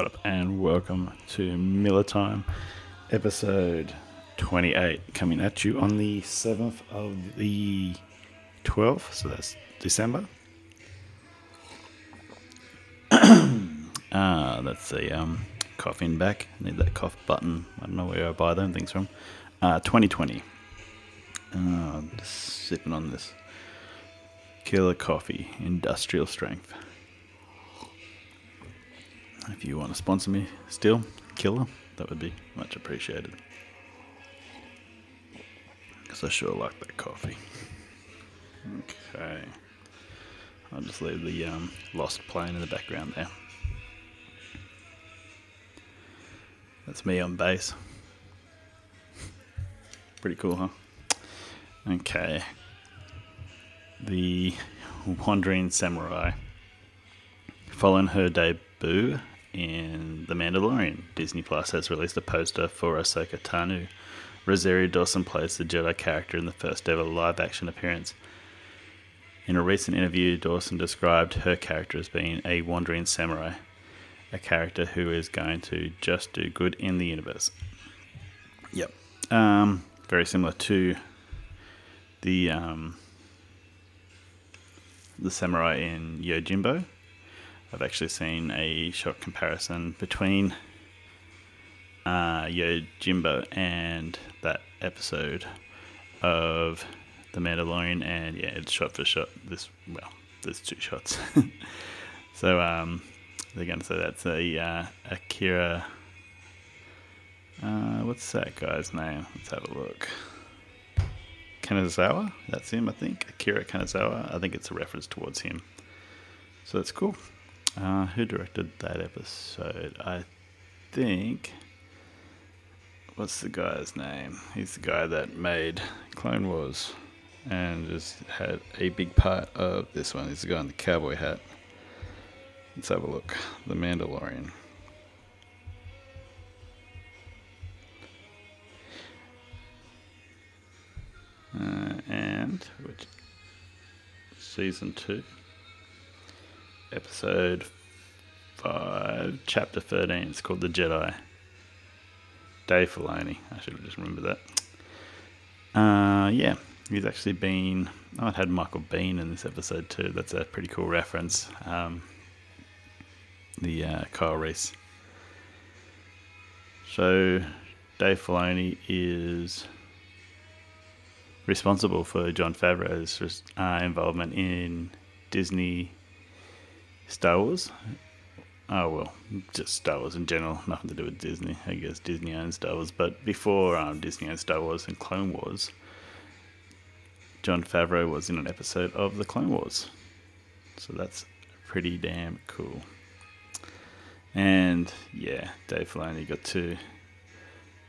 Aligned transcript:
what 0.00 0.14
up, 0.14 0.18
and 0.24 0.62
welcome 0.62 1.12
to 1.28 1.58
Miller 1.58 2.02
Time, 2.02 2.42
episode 3.10 3.92
28, 4.38 5.12
coming 5.12 5.42
at 5.42 5.62
you 5.62 5.78
on 5.78 5.98
the 5.98 6.22
7th 6.22 6.80
of 6.90 7.36
the 7.36 7.94
12th, 8.64 9.12
so 9.12 9.28
that's 9.28 9.56
December. 9.78 10.26
ah, 13.12 14.62
that's 14.64 14.88
the 14.88 15.12
um, 15.12 15.44
cough 15.76 16.00
in 16.00 16.16
back. 16.16 16.48
Need 16.60 16.78
that 16.78 16.94
cough 16.94 17.18
button. 17.26 17.66
I 17.82 17.84
don't 17.84 17.96
know 17.96 18.06
where 18.06 18.26
I 18.26 18.32
buy 18.32 18.54
them 18.54 18.72
things 18.72 18.90
from. 18.90 19.06
Uh, 19.60 19.80
2020. 19.80 20.42
Uh, 21.54 22.00
just 22.16 22.32
sipping 22.32 22.94
on 22.94 23.10
this 23.10 23.34
killer 24.64 24.94
coffee, 24.94 25.50
industrial 25.58 26.24
strength. 26.24 26.72
If 29.52 29.64
you 29.64 29.78
want 29.78 29.90
to 29.90 29.96
sponsor 29.96 30.30
me 30.30 30.46
still, 30.68 31.02
killer, 31.36 31.66
that 31.96 32.08
would 32.08 32.18
be 32.18 32.32
much 32.56 32.76
appreciated. 32.76 33.32
Because 36.02 36.24
I 36.24 36.28
sure 36.28 36.54
like 36.54 36.78
that 36.80 36.96
coffee. 36.96 37.36
Okay. 39.14 39.42
I'll 40.72 40.80
just 40.80 41.02
leave 41.02 41.22
the 41.22 41.44
um, 41.46 41.70
Lost 41.94 42.20
plane 42.28 42.54
in 42.54 42.60
the 42.60 42.66
background 42.66 43.12
there. 43.16 43.28
That's 46.86 47.04
me 47.04 47.20
on 47.20 47.36
bass. 47.36 47.74
Pretty 50.20 50.36
cool, 50.36 50.56
huh? 50.56 50.68
Okay. 51.88 52.42
The 54.02 54.54
Wandering 55.26 55.70
Samurai. 55.70 56.32
Following 57.70 58.08
her 58.08 58.28
debut 58.28 59.18
in 59.52 60.26
The 60.28 60.34
Mandalorian, 60.34 61.02
Disney 61.14 61.42
Plus 61.42 61.70
has 61.72 61.90
released 61.90 62.16
a 62.16 62.20
poster 62.20 62.68
for 62.68 62.96
Ahsoka 62.96 63.38
Tano. 63.40 63.88
Rosario 64.46 64.86
Dawson 64.86 65.24
plays 65.24 65.56
the 65.56 65.64
Jedi 65.64 65.96
character 65.96 66.38
in 66.38 66.46
the 66.46 66.52
first 66.52 66.88
ever 66.88 67.02
live 67.02 67.40
action 67.40 67.68
appearance. 67.68 68.14
In 69.46 69.56
a 69.56 69.62
recent 69.62 69.96
interview, 69.96 70.36
Dawson 70.36 70.78
described 70.78 71.34
her 71.34 71.56
character 71.56 71.98
as 71.98 72.08
being 72.08 72.40
a 72.44 72.62
wandering 72.62 73.06
samurai, 73.06 73.54
a 74.32 74.38
character 74.38 74.84
who 74.84 75.10
is 75.10 75.28
going 75.28 75.60
to 75.62 75.90
just 76.00 76.32
do 76.32 76.48
good 76.48 76.74
in 76.76 76.98
the 76.98 77.06
universe. 77.06 77.50
Yep. 78.72 78.92
Um, 79.30 79.84
very 80.08 80.24
similar 80.24 80.52
to 80.52 80.94
the 82.22 82.50
um, 82.50 82.96
the 85.18 85.30
samurai 85.30 85.76
in 85.76 86.22
Yojimbo. 86.22 86.84
I've 87.72 87.82
actually 87.82 88.08
seen 88.08 88.50
a 88.50 88.90
short 88.90 89.20
comparison 89.20 89.94
between 89.98 90.54
uh, 92.04 92.44
Yojimbo 92.46 93.46
and 93.52 94.18
that 94.42 94.60
episode 94.80 95.44
of 96.22 96.84
The 97.32 97.40
Mandalorian, 97.40 98.04
and 98.04 98.36
yeah, 98.36 98.48
it's 98.48 98.72
shot 98.72 98.92
for 98.92 99.04
shot. 99.04 99.28
This 99.44 99.68
well, 99.88 100.10
there's 100.42 100.60
two 100.60 100.80
shots. 100.80 101.18
so 102.34 102.60
um, 102.60 103.02
they're 103.54 103.66
going 103.66 103.78
to 103.78 103.86
say 103.86 103.96
that's 103.98 104.26
a 104.26 104.58
uh, 104.58 104.86
Akira. 105.10 105.84
Uh, 107.62 108.00
what's 108.00 108.32
that 108.32 108.56
guy's 108.56 108.92
name? 108.92 109.26
Let's 109.36 109.50
have 109.50 109.64
a 109.70 109.78
look. 109.78 110.08
Kanazawa? 111.62 112.32
That's 112.48 112.70
him, 112.70 112.88
I 112.88 112.92
think. 112.92 113.28
Akira 113.28 113.64
Kanazawa. 113.64 114.34
I 114.34 114.38
think 114.40 114.56
it's 114.56 114.72
a 114.72 114.74
reference 114.74 115.06
towards 115.06 115.40
him. 115.40 115.62
So 116.64 116.78
that's 116.78 116.90
cool. 116.90 117.14
Uh, 117.76 118.06
who 118.06 118.24
directed 118.24 118.70
that 118.80 119.00
episode? 119.00 119.96
I 120.00 120.24
think. 120.92 121.52
What's 123.16 123.40
the 123.40 123.48
guy's 123.48 123.96
name? 123.96 124.38
He's 124.54 124.74
the 124.74 124.80
guy 124.80 125.06
that 125.06 125.36
made 125.36 125.80
Clone 126.14 126.48
Wars 126.48 126.94
and 127.48 127.88
just 127.88 128.18
had 128.24 128.60
a 128.78 128.88
big 128.90 129.14
part 129.14 129.54
of 129.54 129.88
this 129.92 130.14
one. 130.14 130.28
He's 130.28 130.42
the 130.42 130.48
guy 130.48 130.60
in 130.60 130.66
the 130.66 130.72
cowboy 130.72 131.16
hat. 131.16 131.40
Let's 132.76 132.88
have 132.88 133.04
a 133.04 133.10
look. 133.10 133.36
The 133.66 133.74
Mandalorian. 133.74 134.50
Uh, 141.54 141.94
and 142.08 142.64
which 142.84 143.06
season 144.38 144.92
two, 144.92 145.22
episode 146.92 147.64
five, 148.56 149.38
chapter 149.46 149.80
thirteen. 149.80 150.28
It's 150.28 150.40
called 150.40 150.60
the 150.60 150.68
Jedi. 150.68 151.14
Dave 152.66 152.94
Filoni. 152.94 153.36
I 153.50 153.58
should 153.60 153.72
have 153.74 153.84
just 153.84 153.96
remembered 153.96 154.24
that. 154.24 155.78
Uh, 155.78 156.28
yeah, 156.28 156.54
he's 156.88 157.04
actually 157.04 157.32
been. 157.32 157.90
Oh, 158.18 158.28
it 158.28 158.34
had 158.34 158.48
Michael 158.48 158.82
Biehn 158.82 159.20
in 159.20 159.30
this 159.30 159.44
episode 159.44 159.88
too. 159.88 160.12
That's 160.14 160.34
a 160.34 160.44
pretty 160.44 160.68
cool 160.68 160.86
reference. 160.86 161.48
Um, 161.64 162.02
the 163.60 163.84
uh, 163.84 164.04
Kyle 164.12 164.36
Reese. 164.36 164.72
So, 166.92 167.40
Dave 167.98 168.20
Filoni 168.20 168.78
is 168.88 169.64
responsible 171.46 172.04
for 172.04 172.30
Jon 172.32 172.54
Favreau's 172.54 173.42
uh, 173.56 173.80
involvement 173.82 174.34
in 174.34 174.90
Disney 175.30 175.92
Star 177.10 177.40
Wars. 177.40 177.72
Oh 178.68 178.88
well, 178.88 179.12
just 179.52 179.74
Star 179.74 179.98
Wars 179.98 180.14
in 180.14 180.26
general, 180.26 180.60
nothing 180.68 180.90
to 180.90 180.94
do 180.94 181.04
with 181.04 181.18
Disney. 181.18 181.58
I 181.66 181.74
guess 181.74 181.98
Disney 181.98 182.34
owns 182.34 182.54
Star 182.54 182.74
Wars, 182.74 182.92
but 182.92 183.24
before 183.24 183.76
um, 183.76 183.98
Disney 183.98 184.28
owned 184.28 184.38
Star 184.38 184.60
Wars 184.60 184.86
and 184.86 184.96
Clone 184.96 185.32
Wars, 185.32 185.72
Jon 187.42 187.64
Favreau 187.64 188.08
was 188.08 188.30
in 188.30 188.38
an 188.38 188.46
episode 188.46 188.92
of 188.94 189.16
the 189.16 189.24
Clone 189.24 189.50
Wars, 189.50 189.90
so 190.76 190.92
that's 190.92 191.26
pretty 191.66 191.98
damn 191.98 192.38
cool. 192.46 192.80
And 194.36 194.92
yeah, 195.12 195.50
Dave 195.66 195.92
Filoni 195.92 196.28
got 196.28 196.44
to 196.44 196.76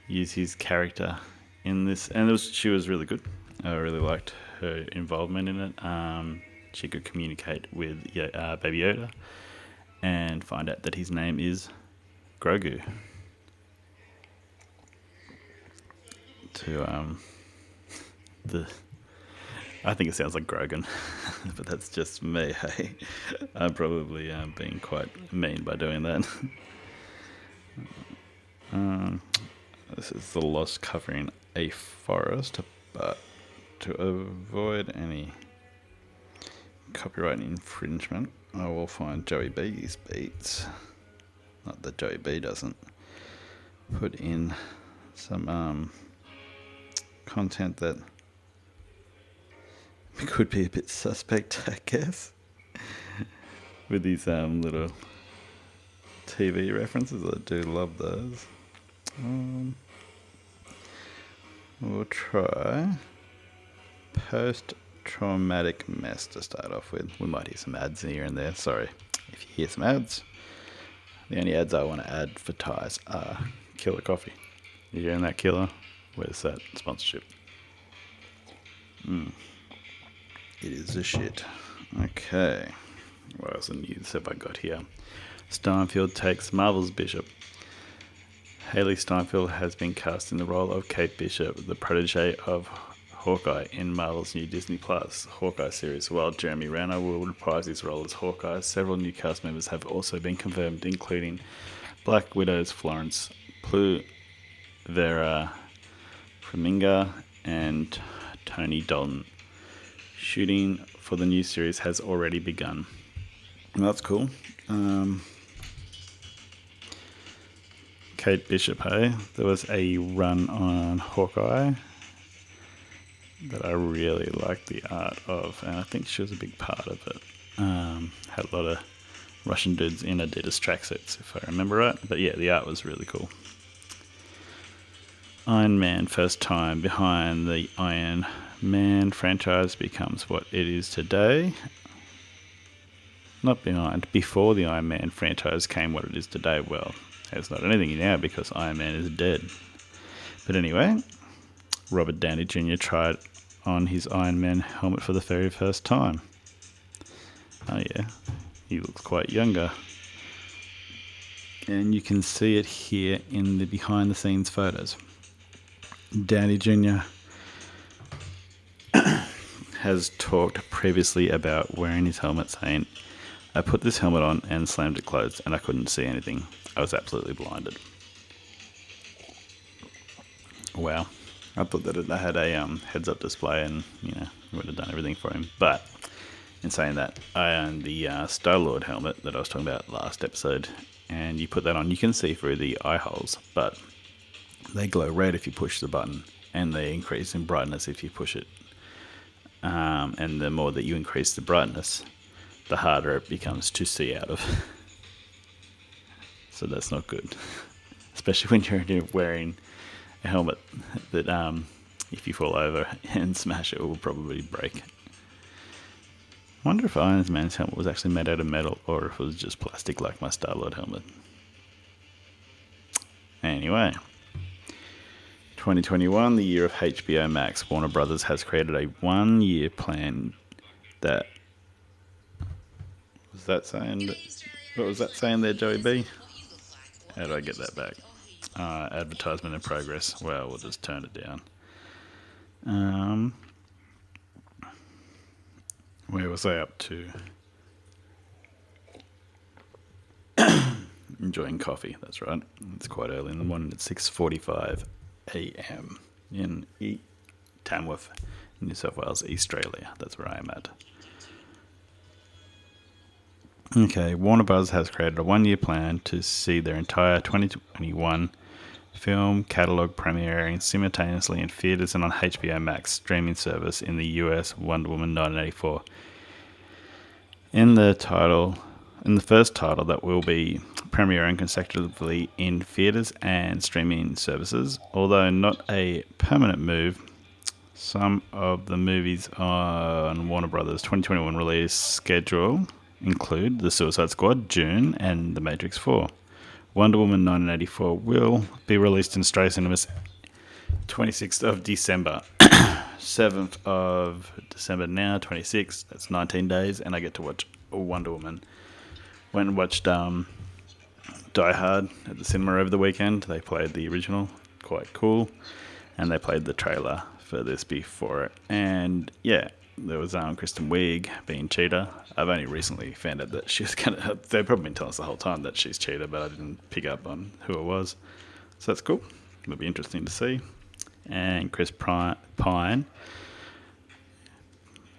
use 0.08 0.32
his 0.32 0.56
character 0.56 1.20
in 1.64 1.86
this, 1.86 2.08
and 2.08 2.28
was 2.28 2.52
she 2.52 2.70
was 2.70 2.90
really 2.90 3.06
good. 3.06 3.22
I 3.64 3.74
really 3.74 4.00
liked 4.00 4.34
her 4.62 4.88
involvement 4.94 5.48
in 5.48 5.60
it. 5.60 5.86
Um, 5.86 6.42
she 6.74 6.88
could 6.88 7.04
communicate 7.06 7.68
with 7.74 8.06
uh, 8.34 8.56
Baby 8.58 8.80
Yoda 8.80 9.12
and 10.02 10.44
find 10.44 10.70
out 10.70 10.84
that 10.84 10.96
his 10.96 11.12
name 11.12 11.40
is 11.40 11.70
Grogu. 12.40 12.82
To 16.54 16.94
um, 16.94 17.20
the, 18.46 18.68
I 19.86 19.94
think 19.94 20.10
it 20.10 20.16
sounds 20.16 20.36
like 20.36 20.48
Grogan, 20.48 20.86
but 21.56 21.66
that's 21.66 21.90
just 21.90 22.24
me. 22.24 22.54
Hey, 22.62 22.92
I'm 23.56 23.74
probably 23.74 24.32
um, 24.32 24.54
being 24.58 24.80
quite 24.82 25.34
mean 25.34 25.64
by 25.64 25.76
doing 25.76 26.04
that. 26.04 26.28
um, 28.74 29.22
this 29.96 30.12
is 30.12 30.34
the 30.34 30.42
lost 30.42 30.82
covering 30.82 31.32
a 31.56 31.70
forest, 31.70 32.60
but 32.94 33.18
to 33.80 33.94
avoid 33.94 34.92
any 34.96 35.32
copyright 36.94 37.40
infringement, 37.40 38.32
I 38.54 38.68
will 38.68 38.88
find 38.88 39.26
Joey 39.26 39.50
B's 39.50 39.98
beats. 40.10 40.66
Not 41.66 41.82
that 41.84 41.98
Joey 41.98 42.18
B 42.18 42.40
doesn't 42.40 42.76
put 44.00 44.16
in 44.16 44.54
some 45.16 45.48
um, 45.48 45.92
content 47.26 47.78
that 47.78 47.98
could 50.18 50.50
be 50.50 50.66
a 50.66 50.70
bit 50.70 50.90
suspect, 50.90 51.62
I 51.68 51.78
guess, 51.86 52.32
with 53.90 54.04
these 54.04 54.28
um, 54.28 54.62
little 54.62 54.92
TV 56.28 56.76
references. 56.78 57.24
I 57.24 57.38
do 57.46 57.62
love 57.64 57.98
those. 57.98 58.46
Um, 59.20 59.76
we'll 61.80 62.06
try 62.06 62.90
post 64.14 64.74
traumatic 65.04 65.88
mess 65.88 66.28
to 66.28 66.42
start 66.42 66.72
off 66.72 66.92
with. 66.92 67.10
We 67.20 67.28
might 67.28 67.48
hear 67.48 67.58
some 67.58 67.76
ads 67.76 68.02
here 68.02 68.24
and 68.24 68.38
there. 68.38 68.54
Sorry 68.54 68.90
if 69.32 69.44
you 69.44 69.56
hear 69.56 69.68
some 69.68 69.84
ads. 69.84 70.24
The 71.30 71.40
only 71.40 71.56
ads 71.56 71.74
I 71.74 71.84
want 71.84 72.02
to 72.02 72.12
add 72.12 72.38
for 72.40 72.54
ties 72.54 73.00
are 73.08 73.38
Killer 73.78 74.02
Coffee. 74.02 74.34
You 74.92 75.02
hearing 75.02 75.22
that, 75.22 75.38
Killer? 75.38 75.70
Where's 76.16 76.42
that 76.42 76.60
sponsorship? 76.76 77.24
Mm. 79.08 79.32
It 80.62 80.72
is 80.74 80.96
a 80.96 81.04
shit. 81.04 81.44
Okay. 82.04 82.68
What 83.38 83.56
else 83.56 83.70
in 83.70 83.82
news 83.82 84.12
have 84.12 84.28
I 84.28 84.34
got 84.34 84.58
here? 84.58 84.82
Steinfeld 85.50 86.16
takes 86.16 86.52
Marvel's 86.52 86.92
Bishop. 86.92 87.26
Hailee 88.72 88.98
Steinfeld 88.98 89.52
has 89.52 89.76
been 89.76 89.94
cast 89.94 90.32
in 90.32 90.38
the 90.38 90.46
role 90.46 90.72
of 90.72 90.88
Kate 90.88 91.18
Bishop, 91.18 91.66
the 91.66 91.76
protege 91.76 92.36
of 92.46 92.70
Hawkeye 93.22 93.68
in 93.72 93.94
Marvel's 93.94 94.34
new 94.34 94.48
Disney 94.48 94.80
Plus 94.80 95.26
Hawkeye 95.26 95.70
series, 95.70 96.10
while 96.10 96.32
Jeremy 96.32 96.68
Renner 96.68 97.00
will 97.00 97.24
reprise 97.24 97.68
his 97.68 97.84
role 97.84 98.04
as 98.04 98.14
Hawkeye. 98.14 98.62
Several 98.62 98.98
new 98.98 99.14
cast 99.14 99.44
members 99.44 99.68
have 99.68 99.86
also 99.86 100.20
been 100.20 100.36
confirmed, 100.36 100.84
including 100.88 101.40
Black 102.04 102.36
Widow's 102.36 102.72
Florence 102.72 103.30
Pugh 103.62 104.02
Vera 104.88 105.54
Farmiga 106.42 107.14
and 107.46 108.00
Tony 108.46 108.82
Dalton. 108.82 109.26
Shooting 110.18 110.78
for 110.98 111.16
the 111.16 111.28
new 111.28 111.44
series 111.44 111.78
has 111.78 112.00
already 112.00 112.40
begun. 112.40 112.88
That's 113.76 114.02
cool. 114.02 114.32
Um, 114.68 115.22
Kate 118.18 118.48
Bishop, 118.48 118.82
hey? 118.82 119.14
There 119.36 119.46
was 119.46 119.70
a 119.70 120.00
run 120.00 120.50
on 120.50 120.98
Hawkeye 120.98 121.74
that 123.50 123.66
I 123.66 123.72
really 123.72 124.30
liked 124.34 124.68
the 124.68 124.84
art 124.90 125.20
of, 125.28 125.64
and 125.66 125.76
I 125.76 125.84
think 125.84 126.08
she 126.08 126.22
was 126.22 126.32
a 126.32 126.36
big 126.36 126.58
part 126.58 126.88
of 126.88 127.06
it. 127.08 127.18
Um, 127.58 128.12
had 128.30 128.52
a 128.52 128.56
lot 128.56 128.66
of 128.66 128.84
Russian 129.46 129.76
dudes 129.76 130.04
in 130.04 130.20
Adidas 130.20 130.60
tracksuits, 130.60 131.20
if 131.20 131.36
I 131.36 131.50
remember 131.50 131.78
right. 131.78 131.98
But 132.08 132.20
yeah, 132.20 132.36
the 132.36 132.52
art 132.52 132.66
was 132.66 132.86
really 132.86 133.06
cool. 133.06 133.30
Iron 135.48 135.80
Man, 135.80 136.06
first 136.06 136.40
time 136.40 136.82
behind 136.82 137.48
the 137.48 137.70
Iron 137.78 138.28
Man 138.62 139.12
franchise, 139.12 139.76
becomes 139.76 140.30
what 140.30 140.46
it 140.52 140.68
is 140.68 140.90
today. 140.90 141.54
Not 143.42 143.64
behind, 143.64 144.12
before 144.12 144.54
the 144.54 144.66
Iron 144.66 144.88
Man 144.90 145.10
franchise 145.10 145.66
came 145.66 145.94
what 145.94 146.04
it 146.04 146.16
is 146.16 146.28
today. 146.28 146.62
Well, 146.62 146.94
it's 147.32 147.50
not 147.50 147.64
anything 147.64 147.98
now 147.98 148.18
because 148.18 148.52
Iron 148.56 148.78
Man 148.78 148.94
is 148.94 149.10
dead. 149.10 149.42
But 150.46 150.56
anyway, 150.56 151.02
Robert 151.90 152.20
Downey 152.20 152.46
Jr. 152.46 152.76
tried 152.76 153.18
on 153.66 153.88
his 153.88 154.08
Iron 154.08 154.40
Man 154.40 154.60
helmet 154.60 155.02
for 155.02 155.14
the 155.14 155.20
very 155.20 155.50
first 155.50 155.86
time. 155.86 156.22
Oh, 157.70 157.78
yeah, 157.78 158.08
he 158.68 158.80
looks 158.80 159.02
quite 159.02 159.30
younger. 159.30 159.72
And 161.68 161.94
you 161.94 162.02
can 162.02 162.22
see 162.22 162.58
it 162.58 162.66
here 162.66 163.20
in 163.32 163.60
the 163.60 163.66
behind 163.66 164.10
the 164.10 164.16
scenes 164.16 164.50
photos. 164.50 164.98
Downey 166.26 166.58
Jr. 166.58 166.98
has 169.80 170.10
talked 170.18 170.70
previously 170.70 171.30
about 171.30 171.78
wearing 171.78 172.06
his 172.06 172.18
helmet, 172.18 172.50
saying, 172.50 172.88
I 173.54 173.62
put 173.62 173.82
this 173.82 174.00
helmet 174.00 174.24
on 174.24 174.42
and 174.50 174.68
slammed 174.68 174.98
it 174.98 175.06
closed, 175.06 175.42
and 175.46 175.54
I 175.54 175.60
couldn't 175.60 175.88
see 175.88 176.06
anything. 176.06 176.48
I 176.76 176.82
was 176.82 176.94
absolutely 176.94 177.34
blinded. 177.34 177.78
Wow. 180.76 181.08
I 181.62 181.64
thought 181.64 181.84
that 181.84 181.96
it 181.96 182.08
had 182.08 182.38
a 182.38 182.56
um, 182.56 182.80
heads 182.80 183.08
up 183.08 183.20
display 183.20 183.64
and, 183.64 183.84
you 184.02 184.14
know, 184.14 184.28
would 184.52 184.66
have 184.66 184.76
done 184.76 184.90
everything 184.90 185.14
for 185.14 185.32
him. 185.32 185.48
But 185.60 185.86
in 186.64 186.72
saying 186.72 186.96
that, 186.96 187.20
I 187.36 187.54
own 187.54 187.84
the 187.84 188.08
uh, 188.08 188.28
Star 188.28 188.58
Lord 188.58 188.84
helmet 188.84 189.22
that 189.24 189.36
I 189.36 189.40
was 189.40 189.48
talking 189.48 189.68
about 189.68 189.88
last 189.88 190.24
episode, 190.24 190.68
and 191.08 191.40
you 191.40 191.48
put 191.48 191.64
that 191.66 191.76
on, 191.76 191.92
you 191.92 191.98
can 191.98 192.14
see 192.14 192.34
through 192.34 192.56
the 192.56 192.80
eye 192.84 192.98
holes, 192.98 193.38
but 193.54 193.80
they 194.74 194.88
glow 194.88 195.12
red 195.12 195.36
if 195.36 195.46
you 195.46 195.54
push 195.54 195.80
the 195.80 195.88
button, 195.88 196.24
and 196.54 196.74
they 196.74 196.96
increase 196.96 197.36
in 197.36 197.46
brightness 197.46 197.88
if 197.88 198.04
you 198.04 198.10
push 198.10 198.36
it. 198.36 198.48
Um, 199.62 200.16
and 200.18 200.42
the 200.42 200.50
more 200.50 200.72
that 200.72 200.84
you 200.84 200.96
increase 200.96 201.36
the 201.36 201.42
brightness, 201.42 202.04
the 202.70 202.78
harder 202.78 203.18
it 203.18 203.30
becomes 203.30 203.70
to 203.72 203.86
see 203.86 204.16
out 204.16 204.32
of. 204.32 204.42
so 206.52 206.66
that's 206.66 206.92
not 206.92 207.06
good, 207.06 207.36
especially 208.16 208.58
when 208.58 208.88
you're 208.88 209.04
wearing 209.14 209.58
a 210.24 210.28
helmet 210.28 210.58
that, 211.12 211.28
um, 211.30 211.66
if 212.12 212.28
you 212.28 212.34
fall 212.34 212.56
over 212.56 212.88
and 213.14 213.36
smash 213.36 213.74
it, 213.74 213.80
it 213.80 213.88
will 213.88 213.96
probably 213.98 214.42
break. 214.42 214.84
I 216.64 216.68
wonder 216.68 216.86
if 216.86 216.96
Iron 216.96 217.26
Man's 217.30 217.56
helmet 217.56 217.76
was 217.76 217.88
actually 217.88 218.14
made 218.14 218.30
out 218.30 218.40
of 218.40 218.46
metal 218.46 218.78
or 218.86 219.08
if 219.08 219.14
it 219.14 219.24
was 219.24 219.36
just 219.36 219.60
plastic 219.60 220.00
like 220.00 220.22
my 220.22 220.30
Star 220.30 220.54
Lord 220.54 220.76
helmet. 220.76 221.02
Anyway, 223.42 223.94
2021, 225.58 226.36
the 226.36 226.44
year 226.44 226.66
of 226.66 226.74
HBO 226.74 227.32
Max, 227.32 227.68
Warner 227.68 227.88
Brothers 227.88 228.22
has 228.24 228.44
created 228.44 228.76
a 228.76 228.84
one 229.04 229.42
year 229.42 229.72
plan 229.72 230.34
that. 231.02 231.26
Was 233.34 233.46
that 233.46 233.66
saying. 233.66 234.12
What 234.76 234.86
was 234.86 235.00
that 235.00 235.12
saying 235.12 235.42
there, 235.42 235.54
Joey 235.54 235.82
B? 235.82 236.06
How 237.16 237.26
do 237.26 237.36
I 237.36 237.42
get 237.42 237.58
that 237.58 237.76
back? 237.76 237.94
Uh, 238.58 238.90
advertisement 238.92 239.56
in 239.56 239.62
progress. 239.62 240.22
Well, 240.22 240.50
we'll 240.50 240.58
just 240.58 240.82
turn 240.84 241.06
it 241.06 241.14
down. 241.14 241.42
Um, 242.66 243.34
where 246.10 246.30
was 246.30 246.46
I 246.46 246.58
up 246.58 246.78
to? 246.80 247.10
Enjoying 251.22 251.60
coffee. 251.60 251.96
That's 252.02 252.22
right. 252.22 252.42
It's 252.76 252.88
quite 252.88 253.10
early 253.10 253.32
in 253.32 253.38
the 253.40 253.46
morning. 253.46 253.70
It's 253.72 253.84
six 253.86 254.10
forty-five 254.10 254.84
a.m. 255.34 256.00
in 256.32 256.66
e- 256.80 257.00
Tamworth, 257.64 258.10
New 258.60 258.74
South 258.76 258.98
Wales, 258.98 259.24
Australia. 259.24 259.94
That's 260.00 260.18
where 260.18 260.28
I 260.28 260.38
am 260.38 260.50
at. 260.50 260.68
Okay, 263.78 264.16
Warner 264.16 264.44
Bros. 264.44 264.72
has 264.72 264.90
created 264.90 265.18
a 265.18 265.24
one-year 265.24 265.56
plan 265.56 266.00
to 266.04 266.22
see 266.22 266.60
their 266.60 266.76
entire 266.76 267.22
2021 267.22 268.30
film 268.94 269.44
catalog 269.44 269.96
premiering 269.96 270.62
simultaneously 270.62 271.40
in 271.42 271.50
theaters 271.50 271.96
and 271.96 272.04
on 272.04 272.12
HBO 272.12 272.62
Max 272.62 272.92
streaming 272.92 273.36
service 273.36 273.82
in 273.82 273.98
the 273.98 274.06
US 274.06 274.58
Wonder 274.58 274.90
Woman 274.90 275.16
1984. 275.16 275.82
In 277.54 277.76
the 277.76 277.94
title, 277.94 278.58
in 279.06 279.16
the 279.16 279.22
first 279.22 279.56
title 279.56 279.86
that 279.86 280.04
will 280.04 280.22
be 280.22 280.62
premiering 280.90 281.38
consecutively 281.38 282.30
in 282.38 282.62
theaters 282.62 283.12
and 283.22 283.64
streaming 283.64 284.16
services, 284.16 284.80
although 284.94 285.30
not 285.30 285.64
a 285.70 286.04
permanent 286.18 286.60
move. 286.60 287.02
Some 287.74 288.22
of 288.32 288.68
the 288.68 288.78
movies 288.78 289.28
on 289.38 290.30
Warner 290.30 290.48
Brothers 290.48 290.84
2021 290.84 291.36
release 291.36 291.74
schedule 291.74 292.68
include 293.02 293.60
The 293.60 293.72
Suicide 293.72 294.12
Squad, 294.12 294.48
Dune, 294.48 294.94
and 294.96 295.36
The 295.36 295.42
Matrix 295.42 295.78
4. 295.78 296.08
Wonder 296.74 297.00
Woman 297.00 297.26
1984 297.26 297.98
will 297.98 298.46
be 298.66 298.78
released 298.78 299.16
in 299.18 299.20
Australia 299.20 299.52
cinemas 299.52 299.88
26th 300.88 301.44
of 301.44 301.64
December. 301.64 302.22
7th 302.40 303.58
of 303.66 304.32
December 304.50 304.88
now, 304.88 305.18
26th. 305.18 305.86
That's 305.90 306.10
19 306.10 306.48
days, 306.48 306.80
and 306.80 306.96
I 306.96 307.02
get 307.02 307.14
to 307.16 307.22
watch 307.22 307.46
Wonder 307.72 308.14
Woman. 308.14 308.42
Went 309.34 309.50
and 309.50 309.58
watched 309.58 309.86
um, 309.86 310.28
Die 311.34 311.52
Hard 311.52 311.90
at 312.10 312.18
the 312.18 312.24
cinema 312.24 312.58
over 312.58 312.70
the 312.70 312.78
weekend. 312.78 313.24
They 313.24 313.42
played 313.42 313.74
the 313.74 313.90
original, 313.90 314.30
quite 314.64 314.94
cool, 314.94 315.30
and 315.98 316.10
they 316.10 316.20
played 316.20 316.46
the 316.46 316.54
trailer 316.54 317.04
for 317.20 317.44
this 317.44 317.66
before 317.66 318.24
it. 318.24 318.32
And 318.48 319.12
yeah, 319.24 319.50
there 319.88 319.98
was 319.98 320.16
um, 320.16 320.36
Kristen 320.36 320.70
Wiig 320.70 321.10
being 321.26 321.50
Cheetah. 321.50 321.90
I've 322.16 322.30
only 322.30 322.46
recently 322.46 322.94
found 322.94 323.22
out 323.22 323.32
that 323.32 323.50
she's 323.50 323.76
kind 323.76 323.98
of. 323.98 324.30
They've 324.30 324.46
probably 324.46 324.64
been 324.64 324.74
telling 324.74 324.90
us 324.90 324.98
the 324.98 325.04
whole 325.04 325.18
time 325.18 325.44
that 325.44 325.58
she's 325.58 325.78
Cheetah, 325.78 326.08
but 326.08 326.22
I 326.22 326.28
didn't 326.30 326.58
pick 326.70 326.86
up 326.86 327.08
on 327.08 327.32
who 327.42 327.54
it 327.54 327.64
was. 327.64 327.96
So 328.60 328.72
that's 328.72 328.82
cool. 328.82 329.02
It'll 329.44 329.56
be 329.56 329.68
interesting 329.68 330.06
to 330.06 330.12
see. 330.12 330.40
And 331.10 331.52
Chris 331.52 331.72
Pine. 331.72 332.86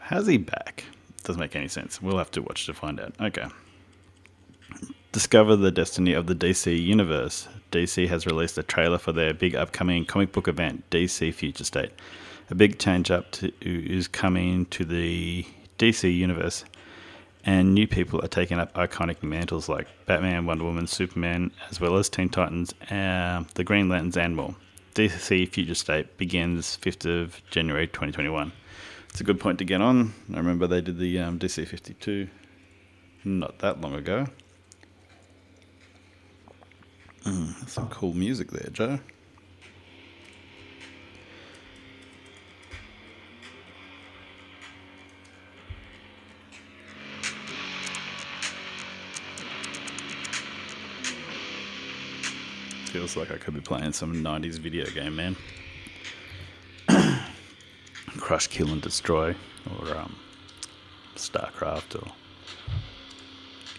How's 0.01 0.27
he 0.27 0.37
back? 0.37 0.85
Doesn't 1.23 1.41
make 1.41 1.55
any 1.55 1.69
sense. 1.69 2.03
We'll 2.03 2.19
have 2.19 2.33
to 2.33 2.43
watch 2.43 2.67
to 2.67 2.75
find 2.75 2.99
out. 2.99 3.15
Okay. 3.21 3.47
Discover 5.13 5.57
the 5.57 5.71
destiny 5.71 6.13
of 6.13 6.27
the 6.27 6.35
DC 6.35 6.83
universe. 6.83 7.47
DC 7.71 8.09
has 8.09 8.27
released 8.27 8.59
a 8.59 8.63
trailer 8.63 8.99
for 8.99 9.13
their 9.13 9.33
big 9.33 9.55
upcoming 9.55 10.05
comic 10.05 10.33
book 10.33 10.49
event, 10.49 10.89
DC 10.91 11.33
Future 11.33 11.65
State 11.65 11.93
a 12.53 12.55
big 12.55 12.79
change 12.79 13.11
up 13.11 13.31
to, 13.31 13.51
is 13.63 14.07
coming 14.07 14.67
to 14.67 14.85
the 14.85 15.43
DC 15.79 16.15
universe, 16.15 16.67
and 17.47 17.73
new 17.75 17.89
people 17.89 18.23
are 18.23 18.29
taking 18.29 18.59
up 18.59 18.75
iconic 18.75 19.23
mantles 19.23 19.71
like 19.71 19.89
Batman, 20.05 20.45
Wonder 20.45 20.65
Woman, 20.65 20.87
Superman, 20.87 21.51
as 21.71 21.81
well 21.81 21.97
as 21.97 22.11
Teen 22.11 22.29
Titans, 22.29 22.75
uh, 22.91 23.43
the 23.55 23.65
Green 23.65 23.89
Lanterns, 23.89 24.19
and 24.19 24.37
more. 24.37 24.55
DC 24.95 25.49
Future 25.49 25.75
State 25.75 26.19
begins 26.19 26.77
5th 26.83 27.23
of 27.23 27.41
January 27.49 27.87
2021. 27.87 28.53
It's 29.09 29.23
a 29.23 29.25
good 29.25 29.41
point 29.41 29.59
to 29.61 29.65
get 29.65 29.81
on. 29.81 30.13
I 30.35 30.37
remember 30.37 30.67
they 30.67 30.83
did 30.83 30.99
the 30.99 31.21
um, 31.21 31.39
DC 31.39 31.67
52 31.67 32.29
not 33.25 33.61
that 33.61 33.81
long 33.81 33.95
ago. 33.95 34.27
Mm, 37.25 37.67
some 37.67 37.89
cool 37.89 38.13
music 38.13 38.51
there, 38.51 38.69
Joe. 38.71 38.99
Feels 52.93 53.17
like 53.17 53.31
I 53.31 53.39
could 53.39 53.55
be 53.55 53.61
playing 53.63 53.95
some 53.95 54.23
90s 54.23 54.59
video 54.59 54.85
game, 54.85 55.17
man. 55.17 55.35
Crush, 58.19 58.49
Kill, 58.49 58.69
and 58.69 58.83
Destroy, 58.83 59.35
or 59.71 59.97
um, 59.97 60.15
StarCraft, 61.17 62.03
or 62.03 62.13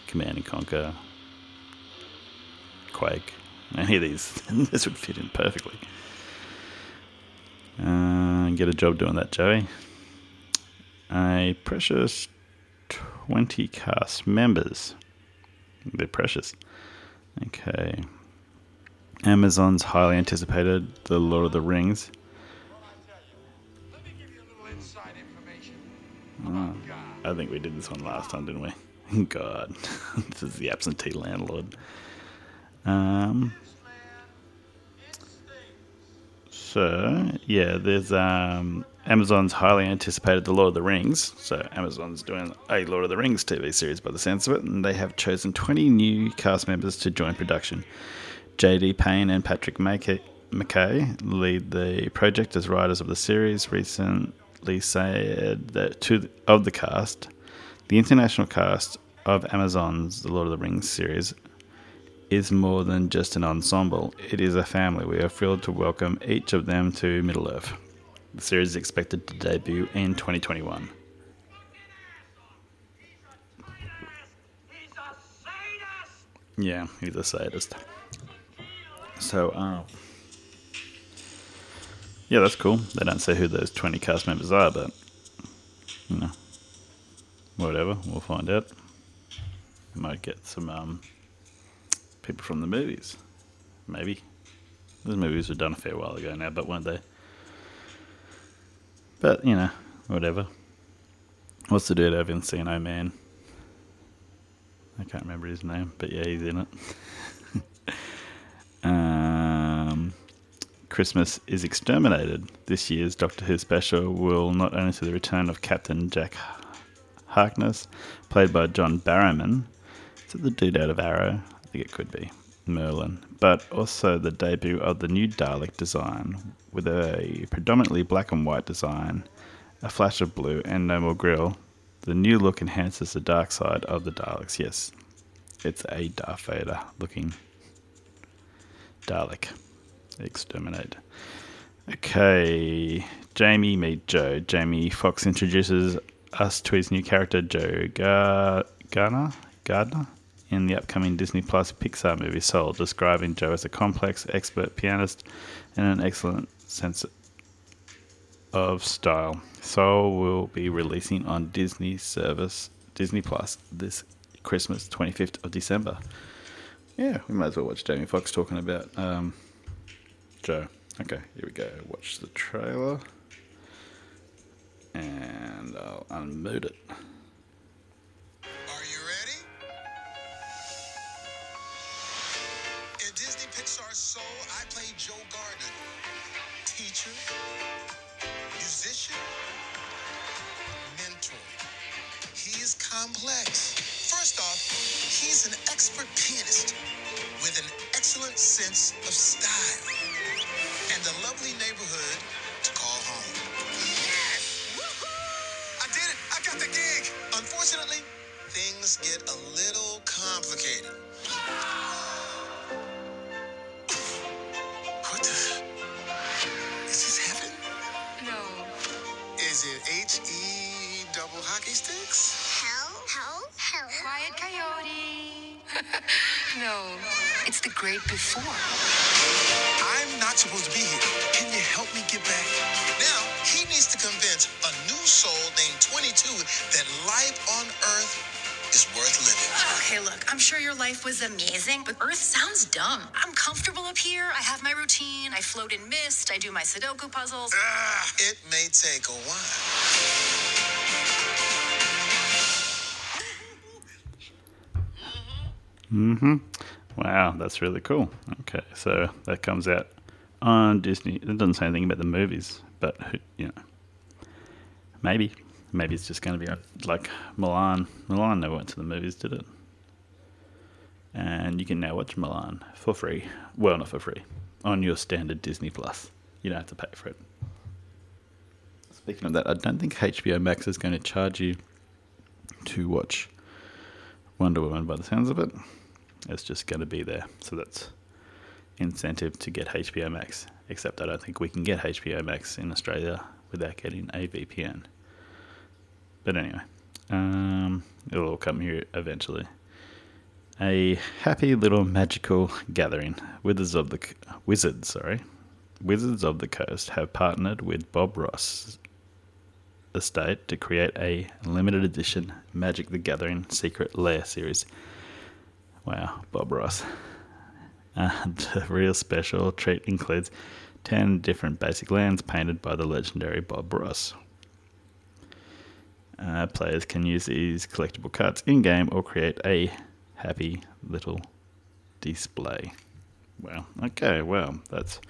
Command 0.07 0.37
and 0.37 0.45
Conquer, 0.45 0.95
Quake. 2.91 3.33
Any 3.77 3.97
of 3.97 4.01
these, 4.01 4.41
this 4.71 4.87
would 4.87 4.97
fit 4.97 5.19
in 5.19 5.29
perfectly. 5.29 5.77
Uh, 7.79 8.49
get 8.49 8.67
a 8.67 8.73
job 8.73 8.97
doing 8.97 9.13
that, 9.13 9.31
Joey. 9.31 9.67
A 11.11 11.55
precious 11.63 12.29
20 12.89 13.67
cast 13.67 14.25
members. 14.25 14.95
They're 15.85 16.07
precious. 16.07 16.55
Okay. 17.45 18.01
Amazon's 19.25 19.83
highly 19.83 20.17
anticipated 20.17 20.93
The 21.05 21.19
Lord 21.19 21.45
of 21.45 21.51
the 21.53 21.61
Rings. 21.61 22.11
Oh, 26.45 26.73
I 27.23 27.33
think 27.33 27.49
we 27.49 27.59
did 27.59 27.77
this 27.77 27.89
one 27.89 28.03
last 28.03 28.29
time, 28.29 28.45
didn't 28.45 28.61
we? 28.61 29.23
God, 29.29 29.73
this 30.29 30.43
is 30.43 30.55
the 30.55 30.69
absentee 30.71 31.11
landlord. 31.11 31.77
Um, 32.85 33.53
so 36.49 37.31
yeah, 37.45 37.77
there's 37.77 38.11
um, 38.11 38.85
Amazon's 39.05 39.53
highly 39.53 39.85
anticipated 39.85 40.43
The 40.43 40.53
Lord 40.53 40.69
of 40.69 40.73
the 40.73 40.81
Rings. 40.81 41.33
So 41.37 41.65
Amazon's 41.71 42.23
doing 42.23 42.53
a 42.69 42.83
Lord 42.85 43.05
of 43.05 43.09
the 43.09 43.17
Rings 43.17 43.45
TV 43.45 43.73
series 43.73 44.01
by 44.01 44.11
the 44.11 44.19
sense 44.19 44.47
of 44.47 44.55
it, 44.57 44.63
and 44.63 44.83
they 44.83 44.93
have 44.93 45.15
chosen 45.15 45.53
20 45.53 45.89
new 45.89 46.31
cast 46.31 46.67
members 46.67 46.97
to 46.97 47.11
join 47.11 47.35
production. 47.35 47.85
J.D. 48.57 48.93
Payne 48.93 49.29
and 49.29 49.43
Patrick 49.43 49.77
McKay 49.77 51.19
lead 51.23 51.71
the 51.71 52.09
project 52.09 52.55
as 52.55 52.69
writers 52.69 53.01
of 53.01 53.07
the 53.07 53.15
series. 53.15 53.71
Recently 53.71 54.79
said 54.79 55.69
that 55.69 55.99
two 56.01 56.29
of 56.47 56.63
the 56.63 56.71
cast, 56.71 57.29
the 57.87 57.97
international 57.97 58.47
cast 58.47 58.97
of 59.25 59.45
Amazon's 59.51 60.21
The 60.21 60.31
Lord 60.31 60.47
of 60.47 60.51
the 60.51 60.57
Rings 60.57 60.89
series, 60.89 61.33
is 62.29 62.51
more 62.51 62.83
than 62.83 63.09
just 63.09 63.35
an 63.35 63.43
ensemble. 63.43 64.13
It 64.31 64.39
is 64.39 64.55
a 64.55 64.63
family. 64.63 65.05
We 65.05 65.17
are 65.17 65.29
thrilled 65.29 65.63
to 65.63 65.71
welcome 65.71 66.19
each 66.25 66.53
of 66.53 66.65
them 66.65 66.91
to 66.93 67.21
Middle 67.23 67.49
Earth. 67.49 67.73
The 68.33 68.41
series 68.41 68.69
is 68.69 68.75
expected 68.75 69.27
to 69.27 69.33
debut 69.35 69.89
in 69.93 70.15
2021. 70.15 70.89
Yeah, 76.57 76.87
he's 76.99 77.15
a 77.15 77.23
sadist. 77.23 77.75
So, 79.23 79.51
um, 79.55 79.85
yeah, 82.27 82.41
that's 82.41 82.57
cool. 82.57 82.75
They 82.75 83.05
don't 83.05 83.19
say 83.19 83.33
who 83.33 83.47
those 83.47 83.71
20 83.71 83.97
cast 83.97 84.27
members 84.27 84.51
are, 84.51 84.69
but, 84.69 84.91
you 86.09 86.17
know, 86.17 86.29
whatever. 87.55 87.97
We'll 88.05 88.19
find 88.19 88.49
out. 88.49 88.67
We 89.95 90.01
might 90.01 90.21
get 90.21 90.45
some 90.45 90.69
um, 90.69 91.01
people 92.21 92.43
from 92.43 92.59
the 92.59 92.67
movies. 92.67 93.15
Maybe. 93.87 94.19
Those 95.05 95.15
movies 95.15 95.47
were 95.47 95.55
done 95.55 95.71
a 95.71 95.77
fair 95.77 95.97
while 95.97 96.15
ago 96.15 96.35
now, 96.35 96.49
but 96.49 96.67
weren't 96.67 96.83
they? 96.83 96.99
But, 99.21 99.45
you 99.45 99.55
know, 99.55 99.69
whatever. 100.07 100.47
What's 101.69 101.87
the 101.87 101.95
dude 101.95 102.13
over 102.13 102.31
in 102.31 102.41
Encino 102.41 102.79
Man? 102.79 103.13
I 104.99 105.05
can't 105.05 105.23
remember 105.23 105.47
his 105.47 105.63
name, 105.63 105.93
but 105.97 106.11
yeah, 106.11 106.25
he's 106.25 106.43
in 106.43 106.57
it. 106.59 106.67
Christmas 110.93 111.39
is 111.47 111.63
exterminated. 111.63 112.51
This 112.67 112.91
year's 112.91 113.15
Doctor 113.15 113.45
Who 113.45 113.57
special 113.57 114.13
will 114.13 114.53
not 114.53 114.75
only 114.75 114.91
see 114.91 115.07
the 115.07 115.11
return 115.11 115.49
of 115.49 115.63
Captain 115.63 116.07
Jack 116.11 116.35
Harkness, 117.25 117.87
played 118.29 118.53
by 118.53 118.67
John 118.67 118.99
Barrowman. 118.99 119.63
Is 120.27 120.35
it 120.35 120.43
the 120.43 120.51
dude 120.51 120.77
out 120.77 120.91
of 120.91 120.99
Arrow? 120.99 121.41
I 121.51 121.67
think 121.69 121.83
it 121.83 121.91
could 121.91 122.11
be. 122.11 122.29
Merlin, 122.67 123.25
but 123.39 123.67
also 123.71 124.19
the 124.19 124.29
debut 124.29 124.79
of 124.81 124.99
the 124.99 125.07
new 125.07 125.27
Dalek 125.27 125.77
design 125.77 126.53
with 126.71 126.87
a 126.87 127.47
predominantly 127.49 128.03
black 128.03 128.31
and 128.31 128.45
white 128.45 128.67
design, 128.67 129.23
a 129.81 129.89
flash 129.89 130.21
of 130.21 130.35
blue, 130.35 130.61
and 130.63 130.85
no 130.85 130.99
more 130.99 131.15
grill. 131.15 131.57
The 132.01 132.13
new 132.13 132.37
look 132.37 132.61
enhances 132.61 133.13
the 133.13 133.19
dark 133.19 133.51
side 133.51 133.83
of 133.85 134.03
the 134.03 134.11
Daleks. 134.11 134.59
Yes, 134.59 134.91
it's 135.65 135.87
a 135.89 136.09
Darth 136.09 136.41
Vader 136.41 136.79
looking 136.99 137.33
Dalek. 139.07 139.47
Exterminate. 140.19 140.95
Okay, 141.89 143.05
Jamie 143.35 143.75
meet 143.75 144.07
Joe. 144.07 144.39
Jamie 144.39 144.89
Foxx 144.89 145.25
introduces 145.25 145.97
us 146.33 146.61
to 146.61 146.75
his 146.75 146.91
new 146.91 147.03
character, 147.03 147.41
Joe 147.41 147.87
Gar- 147.93 148.65
Gardner, 148.91 149.31
Gardner 149.65 150.07
in 150.49 150.67
the 150.67 150.75
upcoming 150.75 151.17
Disney 151.17 151.41
Plus 151.41 151.71
Pixar 151.71 152.19
movie 152.19 152.39
Soul, 152.39 152.73
describing 152.73 153.35
Joe 153.35 153.51
as 153.51 153.65
a 153.65 153.69
complex, 153.69 154.25
expert 154.29 154.75
pianist 154.75 155.25
and 155.75 155.99
an 155.99 156.05
excellent 156.05 156.49
sense 156.69 157.05
of 158.53 158.83
style. 158.83 159.41
Soul 159.61 160.19
will 160.19 160.47
be 160.47 160.69
releasing 160.69 161.25
on 161.25 161.49
Disney 161.49 161.97
service 161.97 162.69
Disney 162.95 163.21
Plus 163.21 163.57
this 163.71 164.03
Christmas, 164.43 164.87
25th 164.87 165.43
of 165.43 165.51
December. 165.51 165.97
Yeah, 166.97 167.19
we 167.27 167.33
might 167.35 167.47
as 167.47 167.57
well 167.57 167.65
watch 167.65 167.83
Jamie 167.83 168.05
Foxx 168.05 168.31
talking 168.31 168.57
about 168.57 168.87
um, 168.97 169.33
Joe. 170.43 170.67
Uh, 170.99 171.03
okay, 171.03 171.21
here 171.35 171.45
we 171.45 171.53
go. 171.53 171.69
Watch 171.87 172.19
the 172.19 172.27
trailer. 172.27 172.99
And 174.93 175.73
I'll 175.77 176.05
unmute 176.11 176.65
it. 176.65 176.75
Are 176.89 178.83
you 178.83 178.99
ready? 179.07 179.39
In 182.99 183.13
Disney 183.15 183.49
Pixar's 183.55 183.97
Soul, 183.97 184.21
I 184.59 184.65
play 184.69 184.83
Joe 184.97 185.13
Gardner. 185.31 185.71
Teacher, 186.65 187.11
musician, 188.51 189.15
mentor. 190.97 191.39
He 192.35 192.61
is 192.61 192.75
complex. 192.75 193.79
First 194.11 194.39
off, 194.41 194.59
he's 195.23 195.47
an 195.47 195.53
expert 195.71 196.07
pianist 196.17 196.75
with 197.41 197.57
an 197.63 197.71
excellent 197.95 198.37
sense 198.37 198.91
of 199.07 199.13
style 199.13 200.02
and 201.03 201.11
a 201.11 201.27
lovely 201.27 201.51
neighborhood 201.59 202.19
to 202.63 202.71
call 202.71 202.99
home. 203.03 203.35
Yes! 204.07 204.71
Woohoo! 204.77 205.83
I 205.83 205.87
did 205.91 206.07
it! 206.07 206.17
I 206.31 206.39
got 206.45 206.59
the 206.59 206.67
gig! 206.71 207.11
Unfortunately, 207.35 207.99
things 208.49 208.97
get 209.03 209.19
a 209.27 209.37
little 209.51 209.99
complicated. 210.05 210.95
What 215.11 215.21
the? 215.21 215.35
Is 216.89 216.99
this 217.05 217.17
heaven? 217.27 217.51
No. 218.25 218.39
Is 219.37 219.65
it 219.65 219.81
H 220.01 220.21
E 220.25 221.05
double 221.13 221.43
hockey 221.43 221.71
sticks? 221.71 222.63
Hell? 222.63 222.95
Hell? 223.07 223.43
Hell? 223.57 223.89
Quiet 224.01 224.33
coyote. 224.39 225.61
no. 226.59 226.97
It's 227.45 227.61
the 227.61 227.69
great 227.69 228.01
before. 228.09 228.55
I'm 230.13 230.19
not 230.19 230.37
supposed 230.37 230.65
to 230.65 230.71
be 230.71 230.85
here. 230.85 231.01
Can 231.33 231.49
you 231.49 231.59
help 231.73 231.89
me 231.95 232.01
get 232.05 232.21
back? 232.21 232.45
Now, 233.01 233.21
he 233.41 233.65
needs 233.65 233.87
to 233.89 233.97
convince 233.97 234.45
a 234.61 234.69
new 234.85 235.01
soul 235.09 235.33
named 235.57 235.81
22 235.81 236.37
that 236.77 236.85
life 237.09 237.41
on 237.57 237.65
Earth 237.97 238.13
is 238.69 238.85
worth 238.93 239.17
living. 239.25 239.49
Okay, 239.81 239.99
look, 240.05 240.23
I'm 240.31 240.37
sure 240.37 240.59
your 240.59 240.75
life 240.75 241.03
was 241.03 241.23
amazing, 241.23 241.81
but 241.83 241.95
Earth 241.99 242.21
sounds 242.21 242.65
dumb. 242.65 243.01
I'm 243.15 243.33
comfortable 243.33 243.83
up 243.85 243.97
here. 243.97 244.25
I 244.37 244.41
have 244.41 244.61
my 244.61 244.71
routine. 244.71 245.33
I 245.33 245.41
float 245.41 245.73
in 245.73 245.89
mist. 245.89 246.31
I 246.31 246.37
do 246.37 246.51
my 246.51 246.61
Sudoku 246.61 247.11
puzzles. 247.11 247.51
Ah, 247.55 248.13
it 248.19 248.37
may 248.51 248.67
take 248.71 249.07
a 249.07 249.17
while. 249.25 249.73
Mm-hmm. 255.91 256.35
Wow, 256.97 257.35
that's 257.37 257.63
really 257.63 257.81
cool. 257.81 258.09
Okay, 258.41 258.63
so 258.75 259.09
that 259.25 259.41
comes 259.41 259.67
out 259.67 259.87
on 260.43 260.81
Disney. 260.81 261.15
It 261.15 261.37
doesn't 261.37 261.55
say 261.55 261.65
anything 261.65 261.85
about 261.85 261.97
the 261.97 262.03
movies, 262.05 262.61
but 262.79 263.01
who- 263.01 263.17
you 263.37 263.45
know, 263.47 263.63
maybe, 265.01 265.31
maybe 265.71 265.95
it's 265.95 266.07
just 266.07 266.21
going 266.21 266.39
to 266.39 266.45
be 266.45 266.51
like 266.85 267.09
Mulan. 267.39 267.87
Mulan 268.09 268.39
never 268.39 268.55
went 268.55 268.69
to 268.69 268.75
the 268.75 268.83
movies, 268.83 269.15
did 269.15 269.33
it? 269.33 269.45
And 271.13 271.59
you 271.59 271.65
can 271.65 271.79
now 271.79 271.95
watch 271.95 272.15
Mulan 272.15 272.61
for 272.75 272.93
free. 272.93 273.25
Well, 273.57 273.77
not 273.77 273.87
for 273.87 273.99
free, 273.99 274.23
on 274.65 274.83
your 274.83 274.97
standard 274.97 275.41
Disney 275.41 275.69
Plus. 275.69 276.11
You 276.41 276.49
don't 276.49 276.59
have 276.59 276.67
to 276.67 276.75
pay 276.75 276.87
for 276.93 277.09
it. 277.09 277.15
Speaking 278.91 279.25
of 279.27 279.33
that, 279.33 279.47
I 279.49 279.53
don't 279.53 279.79
think 279.79 279.95
HBO 279.95 280.39
Max 280.41 280.67
is 280.67 280.77
going 280.77 280.93
to 280.93 280.99
charge 280.99 281.39
you 281.39 281.55
to 282.65 282.87
watch 282.89 283.29
Wonder 284.39 284.61
Woman 284.61 284.85
by 284.85 284.95
the 284.95 285.03
sounds 285.03 285.29
of 285.29 285.39
it. 285.39 285.51
It's 286.29 286.43
just 286.43 286.67
going 286.67 286.79
to 286.79 286.85
be 286.85 287.03
there. 287.03 287.25
So 287.41 287.55
that's 287.55 287.89
incentive 288.77 289.37
to 289.39 289.51
get 289.51 289.67
HBO 289.67 290.11
Max. 290.11 290.47
Except 290.69 291.01
I 291.01 291.05
don't 291.05 291.21
think 291.21 291.39
we 291.39 291.49
can 291.49 291.63
get 291.63 291.79
HBO 291.79 292.23
Max 292.23 292.57
in 292.57 292.71
Australia 292.71 293.23
without 293.51 293.77
getting 293.77 294.09
a 294.13 294.27
VPN. 294.27 294.83
But 296.23 296.37
anyway, 296.37 296.61
um, 297.09 297.83
it'll 298.11 298.29
all 298.29 298.37
come 298.37 298.59
here 298.59 298.83
eventually. 298.93 299.45
A 300.61 300.99
happy 301.21 301.55
little 301.55 301.83
magical 301.83 302.51
gathering. 302.73 303.15
Wizards 303.43 303.75
of 303.75 303.89
the 303.89 303.99
Wizards, 304.45 304.89
sorry, 304.89 305.19
Wizards 305.81 306.23
of 306.23 306.39
the 306.39 306.47
Coast 306.47 306.91
have 306.91 307.11
partnered 307.11 307.61
with 307.61 307.91
Bob 307.91 308.17
Ross 308.17 308.77
Estate 309.95 310.47
to 310.47 310.57
create 310.57 310.91
a 310.97 311.27
limited 311.45 311.83
edition 311.83 312.31
Magic 312.53 312.89
the 312.89 312.97
Gathering 312.97 313.45
Secret 313.49 313.97
Lair 313.97 314.23
series. 314.23 314.65
Wow, 315.85 316.21
Bob 316.31 316.51
Ross. 316.51 316.83
And 317.95 318.35
the 318.53 318.65
real 318.69 318.93
special 318.93 319.51
treat 319.51 319.83
includes 319.85 320.31
10 320.83 321.19
different 321.19 321.59
basic 321.59 321.91
lands 321.91 322.21
painted 322.21 322.61
by 322.61 322.75
the 322.75 322.85
legendary 322.85 323.41
Bob 323.41 323.73
Ross. 323.73 324.13
Uh, 326.19 326.47
players 326.47 326.85
can 326.85 327.05
use 327.05 327.25
these 327.25 327.65
collectible 327.65 328.11
cards 328.11 328.43
in 328.45 328.61
game 328.61 328.87
or 328.91 329.03
create 329.03 329.39
a 329.45 329.71
happy 330.15 330.61
little 330.87 331.19
display. 332.01 332.71
Well, 333.41 333.65
okay, 333.83 334.21
well, 334.21 334.59
that's 334.69 335.01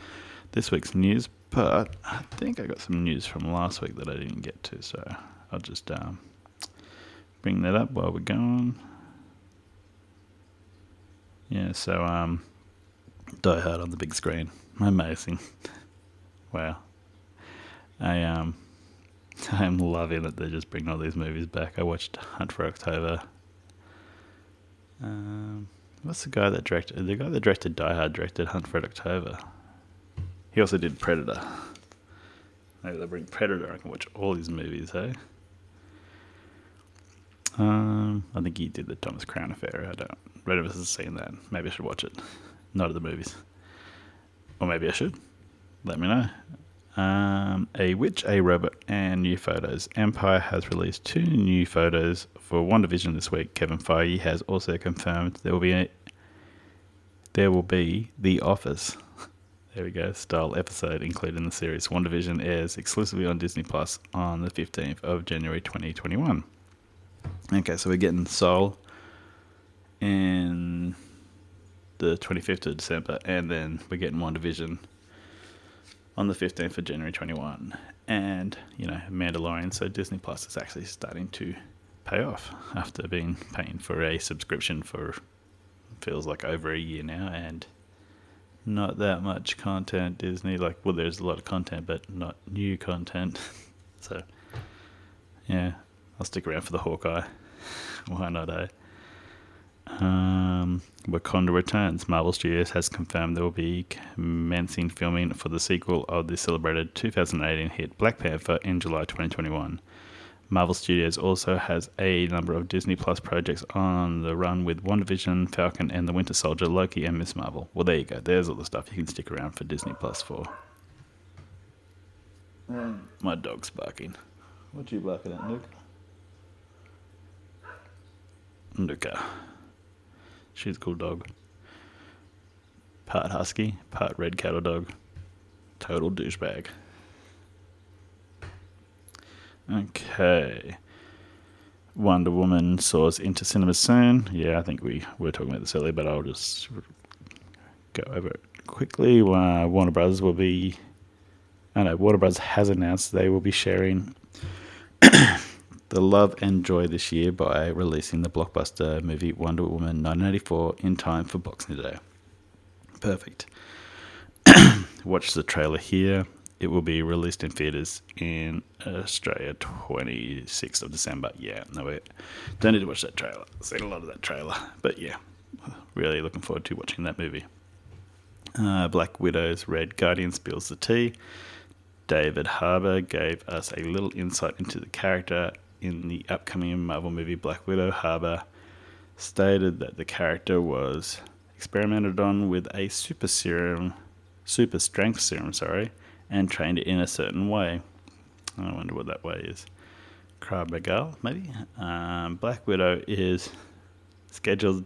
this 0.53 0.71
week's 0.71 0.95
news, 0.95 1.27
but 1.49 1.95
I 2.05 2.19
think 2.31 2.59
I 2.59 2.65
got 2.65 2.79
some 2.79 3.03
news 3.03 3.25
from 3.25 3.51
last 3.51 3.81
week 3.81 3.95
that 3.95 4.07
I 4.07 4.13
didn't 4.13 4.41
get 4.41 4.61
to, 4.63 4.81
so 4.81 5.03
I'll 5.51 5.59
just 5.59 5.91
um, 5.91 6.19
bring 7.41 7.61
that 7.63 7.75
up 7.75 7.91
while 7.91 8.11
we're 8.11 8.19
going. 8.19 8.79
Yeah, 11.49 11.73
so 11.73 12.03
um, 12.03 12.41
Die 13.41 13.59
Hard 13.59 13.81
on 13.81 13.89
the 13.89 13.97
big 13.97 14.13
screen, 14.13 14.49
amazing. 14.79 15.39
wow, 16.51 16.77
I 17.99 18.23
um, 18.23 18.55
I'm 19.51 19.77
loving 19.77 20.23
that 20.23 20.37
they're 20.37 20.49
just 20.49 20.69
bringing 20.69 20.89
all 20.89 20.97
these 20.97 21.15
movies 21.15 21.47
back. 21.47 21.77
I 21.77 21.83
watched 21.83 22.17
Hunt 22.17 22.51
for 22.51 22.65
October. 22.65 23.21
Um, 25.01 25.67
what's 26.03 26.23
the 26.23 26.29
guy 26.29 26.49
that 26.49 26.63
directed? 26.63 27.05
The 27.05 27.15
guy 27.15 27.29
that 27.29 27.39
directed 27.41 27.75
Die 27.75 27.93
Hard 27.93 28.13
directed 28.13 28.47
Hunt 28.47 28.67
for 28.67 28.77
October. 28.83 29.37
He 30.51 30.61
also 30.61 30.77
did 30.77 30.99
Predator. 30.99 31.41
Maybe 32.83 32.97
they'll 32.97 33.07
bring 33.07 33.25
Predator. 33.25 33.71
I 33.73 33.77
can 33.77 33.89
watch 33.89 34.07
all 34.13 34.35
these 34.35 34.49
movies, 34.49 34.91
hey? 34.91 35.13
Um, 37.57 38.23
I 38.35 38.41
think 38.41 38.57
he 38.57 38.67
did 38.67 38.87
the 38.87 38.95
Thomas 38.95 39.25
Crown 39.25 39.51
Affair. 39.51 39.87
I 39.89 39.93
don't. 39.95 40.11
Red 40.45 40.57
of 40.57 40.65
us 40.65 40.75
has 40.75 40.89
seen 40.89 41.15
that. 41.15 41.31
Maybe 41.51 41.69
I 41.69 41.71
should 41.71 41.85
watch 41.85 42.03
it. 42.03 42.13
Not 42.73 42.89
at 42.89 42.93
the 42.93 42.99
movies. 42.99 43.35
Or 44.59 44.67
maybe 44.67 44.87
I 44.87 44.91
should. 44.91 45.15
Let 45.83 45.99
me 45.99 46.07
know. 46.07 46.27
Um, 46.95 47.67
a 47.77 47.95
Witch, 47.95 48.23
a 48.25 48.39
Robot, 48.41 48.73
and 48.87 49.23
new 49.23 49.37
photos. 49.37 49.89
Empire 49.95 50.39
has 50.39 50.69
released 50.69 51.03
two 51.03 51.23
new 51.23 51.65
photos 51.65 52.27
for 52.39 52.61
WandaVision 52.61 53.15
this 53.15 53.31
week. 53.31 53.55
Kevin 53.55 53.79
Feige 53.79 54.19
has 54.19 54.41
also 54.43 54.77
confirmed 54.77 55.39
there 55.43 55.53
will 55.53 55.59
be 55.59 55.73
a, 55.73 55.89
there 57.33 57.51
will 57.51 57.63
be 57.63 58.11
The 58.19 58.41
Office. 58.41 58.97
There 59.75 59.85
we 59.85 59.89
go. 59.89 60.11
Style 60.11 60.55
episode 60.55 61.01
included 61.01 61.35
in 61.35 61.45
the 61.45 61.51
series. 61.51 61.87
WandaVision 61.87 62.45
airs 62.45 62.77
exclusively 62.77 63.25
on 63.25 63.39
Disney 63.39 63.63
Plus 63.63 63.97
on 64.13 64.43
the 64.43 64.51
15th 64.51 65.03
of 65.03 65.25
January 65.25 65.61
2021. 65.61 66.43
Okay, 67.51 67.75
so 67.75 67.89
we're 67.89 67.95
getting 67.95 68.27
Soul 68.27 68.77
in 69.99 70.95
the 72.03 72.17
25th 72.17 72.65
of 72.67 72.77
December, 72.77 73.17
and 73.25 73.49
then 73.49 73.79
we're 73.89 73.97
getting 73.97 74.19
WandaVision 74.19 74.77
on 76.17 76.27
the 76.27 76.33
15th 76.33 76.77
of 76.77 76.83
January 76.83 77.11
21. 77.11 77.75
And, 78.07 78.57
you 78.77 78.85
know, 78.85 78.99
Mandalorian, 79.09 79.73
so 79.73 79.87
Disney 79.87 80.17
Plus 80.17 80.45
is 80.47 80.57
actually 80.57 80.85
starting 80.85 81.29
to 81.29 81.55
pay 82.05 82.21
off 82.21 82.53
after 82.75 83.07
being 83.07 83.35
paying 83.53 83.77
for 83.79 84.03
a 84.03 84.17
subscription 84.17 84.83
for 84.83 85.15
feels 86.01 86.27
like 86.27 86.43
over 86.43 86.73
a 86.73 86.77
year 86.77 87.01
now 87.01 87.29
and 87.33 87.65
not 88.65 88.97
that 88.97 89.23
much 89.23 89.55
content. 89.55 90.17
Disney 90.17 90.57
like 90.57 90.77
well 90.83 90.93
there's 90.93 91.19
a 91.19 91.25
lot 91.25 91.37
of 91.37 91.45
content 91.45 91.85
but 91.85 92.09
not 92.13 92.35
new 92.49 92.77
content. 92.77 93.39
So 94.01 94.21
yeah 95.47 95.75
I'll 96.19 96.25
stick 96.25 96.45
around 96.45 96.63
for 96.63 96.73
the 96.73 96.77
Hawkeye. 96.77 97.23
Why 98.09 98.27
not 98.27 98.49
eh 98.49 98.67
um, 99.87 100.81
Wakanda 101.07 101.53
Returns. 101.53 102.07
Marvel 102.07 102.33
Studios 102.33 102.71
has 102.71 102.89
confirmed 102.89 103.35
there 103.35 103.43
will 103.43 103.51
be 103.51 103.85
commencing 103.89 104.89
filming 104.89 105.33
for 105.33 105.49
the 105.49 105.59
sequel 105.59 106.05
of 106.09 106.27
the 106.27 106.37
celebrated 106.37 106.95
2018 106.95 107.69
hit 107.69 107.97
Black 107.97 108.19
Panther 108.19 108.59
in 108.63 108.79
July 108.79 109.01
2021. 109.01 109.79
Marvel 110.49 110.73
Studios 110.73 111.17
also 111.17 111.57
has 111.57 111.89
a 111.97 112.27
number 112.27 112.53
of 112.53 112.67
Disney 112.67 112.95
Plus 112.95 113.19
projects 113.19 113.65
on 113.71 114.21
the 114.21 114.35
run 114.35 114.65
with 114.65 114.83
WandaVision, 114.83 115.53
Falcon 115.53 115.89
and 115.89 116.07
the 116.07 116.13
Winter 116.13 116.33
Soldier, 116.33 116.67
Loki, 116.67 117.05
and 117.05 117.17
Miss 117.17 117.35
Marvel. 117.35 117.69
Well, 117.73 117.83
there 117.83 117.95
you 117.95 118.03
go. 118.03 118.19
There's 118.19 118.49
all 118.49 118.55
the 118.55 118.65
stuff 118.65 118.87
you 118.89 118.95
can 118.95 119.07
stick 119.07 119.31
around 119.31 119.51
for 119.51 119.63
Disney 119.63 119.93
Plus 119.99 120.21
for. 120.21 120.43
My 123.21 123.35
dog's 123.35 123.69
barking. 123.69 124.15
What 124.71 124.91
are 124.91 124.95
you 124.95 125.01
barking 125.01 125.33
at, 125.33 125.49
Luke? 125.49 125.63
Luca. 128.77 129.23
She's 130.53 130.77
a 130.77 130.79
cool 130.79 130.95
dog. 130.95 131.27
Part 133.05 133.31
husky, 133.31 133.77
part 133.91 134.13
red 134.17 134.37
cattle 134.37 134.61
dog. 134.61 134.91
Total 135.79 136.09
douchebag. 136.09 136.67
Okay. 139.71 140.77
Wonder 141.95 142.31
Woman 142.31 142.79
soars 142.79 143.19
into 143.19 143.45
cinemas 143.45 143.77
soon. 143.77 144.27
Yeah, 144.31 144.57
I 144.57 144.63
think 144.63 144.83
we 144.83 145.03
were 145.19 145.31
talking 145.31 145.49
about 145.49 145.61
this 145.61 145.75
earlier, 145.75 145.91
but 145.91 146.07
I'll 146.07 146.23
just 146.23 146.69
go 147.93 148.03
over 148.07 148.29
it 148.29 148.41
quickly. 148.65 149.21
Uh, 149.21 149.67
Warner 149.67 149.91
Brothers 149.91 150.21
will 150.21 150.33
be. 150.33 150.75
I 151.75 151.83
know 151.83 151.95
Warner 151.95 152.17
Brothers 152.17 152.39
has 152.39 152.69
announced 152.69 153.11
they 153.11 153.29
will 153.29 153.41
be 153.41 153.51
sharing 153.51 154.15
the 155.93 156.01
love 156.01 156.33
and 156.41 156.65
joy 156.65 156.87
this 156.87 157.11
year 157.11 157.31
by 157.31 157.67
releasing 157.67 158.23
the 158.23 158.29
blockbuster 158.29 158.99
movie 159.03 159.31
Wonder 159.31 159.61
Woman 159.61 160.01
1984 160.01 160.77
in 160.79 160.95
time 160.95 161.23
for 161.23 161.37
Boxing 161.37 161.75
Day. 161.75 161.97
Perfect. 162.99 163.45
Watch 165.05 165.35
the 165.35 165.43
trailer 165.43 165.77
here. 165.77 166.25
It 166.59 166.67
will 166.67 166.81
be 166.81 167.03
released 167.03 167.43
in 167.43 167.51
theaters 167.51 168.01
in 168.17 168.63
Australia 168.87 169.53
26th 169.53 170.81
of 170.81 170.89
December. 170.89 171.29
Yeah, 171.37 171.63
no, 171.73 171.85
wait. 171.85 172.09
Don't 172.59 172.73
need 172.73 172.79
to 172.79 172.85
watch 172.85 173.01
that 173.01 173.17
trailer. 173.17 173.43
I've 173.59 173.65
seen 173.65 173.81
a 173.81 173.87
lot 173.87 174.01
of 174.01 174.07
that 174.07 174.21
trailer. 174.21 174.55
But 174.81 174.97
yeah, 174.97 175.17
really 175.93 176.21
looking 176.21 176.41
forward 176.41 176.65
to 176.65 176.75
watching 176.75 177.03
that 177.03 177.19
movie. 177.19 177.45
Uh, 178.57 178.87
Black 178.87 179.19
Widow's 179.19 179.67
Red 179.67 179.97
Guardian 179.97 180.31
spills 180.31 180.69
the 180.69 180.75
tea. 180.75 181.13
David 182.07 182.47
Harbour 182.47 183.01
gave 183.01 183.47
us 183.47 183.71
a 183.73 183.81
little 183.81 184.11
insight 184.15 184.55
into 184.57 184.79
the 184.79 184.87
character 184.87 185.51
in 185.83 186.07
the 186.07 186.25
upcoming 186.29 186.79
Marvel 186.79 187.11
movie 187.11 187.35
Black 187.35 187.67
Widow. 187.67 187.91
Harbour 187.91 188.43
stated 189.17 189.79
that 189.79 189.97
the 189.97 190.05
character 190.05 190.61
was 190.61 191.19
experimented 191.55 192.19
on 192.19 192.49
with 192.49 192.67
a 192.73 192.87
super 192.89 193.27
serum, 193.27 193.93
super 194.45 194.79
strength 194.79 195.19
serum, 195.19 195.53
sorry, 195.53 195.91
and 196.29 196.49
trained 196.49 196.79
in 196.79 196.99
a 196.99 197.07
certain 197.07 197.49
way. 197.49 197.81
I 198.57 198.71
wonder 198.73 198.93
what 198.93 199.07
that 199.07 199.23
way 199.23 199.45
is. 199.45 199.65
Krav 200.41 200.71
Maga, 200.71 201.15
maybe. 201.21 201.51
Um, 201.77 202.35
Black 202.35 202.67
Widow 202.67 203.01
is 203.07 203.49
scheduled 204.27 204.85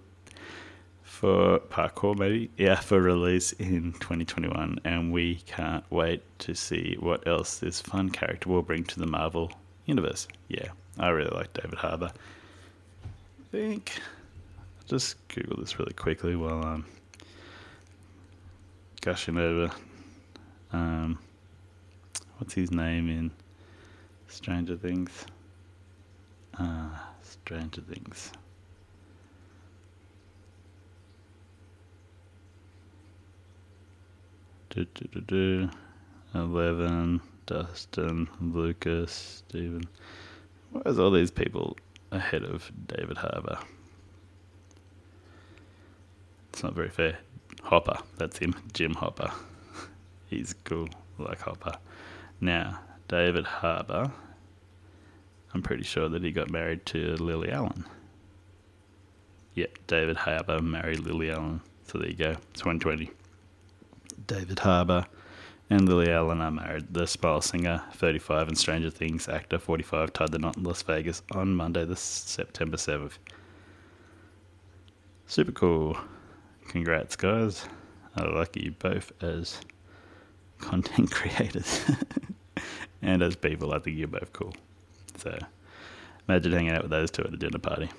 for 1.03 1.60
parkour, 1.60 2.17
maybe. 2.17 2.51
Yeah, 2.57 2.75
for 2.75 3.01
release 3.01 3.53
in 3.53 3.93
2021, 3.93 4.79
and 4.83 5.12
we 5.12 5.36
can't 5.47 5.83
wait 5.89 6.21
to 6.39 6.53
see 6.53 6.95
what 6.99 7.27
else 7.27 7.57
this 7.57 7.81
fun 7.81 8.10
character 8.10 8.49
will 8.49 8.62
bring 8.62 8.83
to 8.86 8.99
the 8.99 9.07
Marvel 9.07 9.51
universe. 9.86 10.27
Yeah, 10.47 10.69
I 10.99 11.10
really 11.10 11.36
like 11.36 11.53
David 11.53 11.77
Harbour. 11.77 12.12
I 13.03 13.43
think 13.51 13.99
I'll 14.57 14.88
just 14.88 15.15
Google 15.27 15.57
this 15.57 15.77
really 15.77 15.93
quickly 15.93 16.36
while 16.36 16.63
I'm 16.63 16.86
gushing 19.01 19.38
over. 19.38 19.71
Um, 20.73 21.19
what's 22.38 22.53
his 22.53 22.71
name 22.71 23.10
in 23.10 23.31
Stranger 24.27 24.75
Things? 24.75 25.25
Uh, 26.57 26.89
Stranger 27.21 27.81
Things. 27.81 28.31
Do, 34.71 34.86
do, 34.93 35.07
do, 35.12 35.21
do. 35.21 35.69
Eleven, 36.33 37.21
Dustin, 37.45 38.27
Lucas, 38.41 39.43
Stephen. 39.47 39.83
Why 40.71 40.82
is 40.86 40.99
all 40.99 41.12
these 41.12 41.32
people 41.32 41.77
ahead 42.12 42.43
of 42.43 42.71
David 42.88 43.17
Harbour? 43.17 43.60
It's 46.49 46.63
not 46.63 46.73
very 46.73 46.89
fair. 46.89 47.19
Hopper, 47.63 47.97
that's 48.17 48.38
him, 48.38 48.56
Jim 48.73 48.93
Hopper. 48.93 49.32
He's 50.27 50.53
cool, 50.63 50.89
like 51.17 51.39
Hopper. 51.41 51.77
Now, 52.41 52.80
David 53.08 53.45
Harbour, 53.45 54.12
I'm 55.53 55.62
pretty 55.62 55.84
sure 55.84 56.10
that 56.10 56.23
he 56.23 56.32
got 56.32 56.49
married 56.51 56.86
to 56.88 57.15
Lily 57.15 57.51
Allen. 57.51 57.86
Yep, 59.56 59.80
David 59.88 60.17
Harbour 60.17 60.62
married 60.62 60.99
Lily 60.99 61.32
Allen. 61.32 61.62
So 61.88 61.97
there 61.97 62.10
you 62.10 62.15
go, 62.15 62.34
2020. 62.53 63.10
David 64.27 64.60
Harbour 64.60 65.06
and 65.69 65.88
Lily 65.88 66.12
Allen 66.12 66.41
are 66.41 66.51
married. 66.51 66.93
The 66.93 67.06
Spiral 67.06 67.41
singer, 67.41 67.84
35, 67.93 68.47
and 68.47 68.58
Stranger 68.58 68.89
Things 68.89 69.27
actor, 69.27 69.60
45, 69.60 70.13
tied 70.13 70.32
the 70.32 70.39
knot 70.39 70.58
in 70.58 70.63
Las 70.63 70.82
Vegas 70.84 71.21
on 71.32 71.56
Monday, 71.56 71.84
the 71.86 71.95
September 71.95 72.77
7th. 72.77 73.17
Super 75.25 75.51
cool. 75.51 75.97
Congrats, 76.69 77.15
guys. 77.15 77.65
I 78.15 78.23
like 78.23 78.56
you 78.56 78.71
both 78.71 79.12
as 79.21 79.60
content 80.60 81.12
creators 81.12 81.82
and 83.01 83.21
as 83.21 83.36
people. 83.36 83.73
I 83.73 83.80
think 83.80 83.97
you're 83.97 84.08
both 84.08 84.32
cool. 84.34 84.53
So 85.17 85.38
imagine 86.27 86.53
hanging 86.53 86.71
out 86.71 86.84
with 86.84 86.91
those 86.91 87.12
two 87.12 87.23
at 87.23 87.34
a 87.34 87.38
dinner 87.38 87.60
party. 87.60 87.89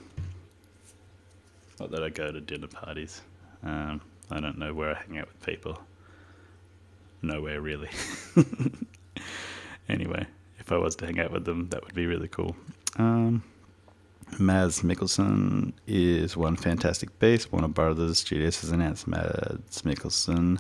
Not 1.79 1.91
that 1.91 2.03
I 2.03 2.09
go 2.09 2.33
to 2.33 2.41
dinner 2.41 2.67
parties. 2.67 3.21
Um, 3.63 4.01
I 4.31 4.41
don't 4.41 4.59
know 4.59 4.75
where 4.75 4.97
I 4.97 4.99
hang 5.01 5.19
out 5.19 5.29
with 5.29 5.43
people. 5.45 5.79
Nowhere 7.23 7.61
really. 7.61 7.89
anyway, 9.89 10.27
if 10.59 10.73
I 10.73 10.79
was 10.79 10.97
to 10.97 11.07
hang 11.07 11.21
out 11.21 11.33
with 11.33 11.45
them, 11.45 11.69
that 11.71 11.85
would 11.85 11.95
be 11.95 12.07
really 12.07 12.29
cool. 12.29 12.57
Um, 12.97 13.43
Mads 14.39 14.83
Mikkelsen 14.83 15.73
is 15.87 16.37
one 16.37 16.57
fantastic 16.57 17.19
beast. 17.19 17.53
Warner 17.53 17.69
Brothers 17.69 18.19
Studios 18.19 18.61
has 18.61 18.71
announced 18.71 19.07
Mads 19.09 19.83
Mikkelsen 19.83 20.59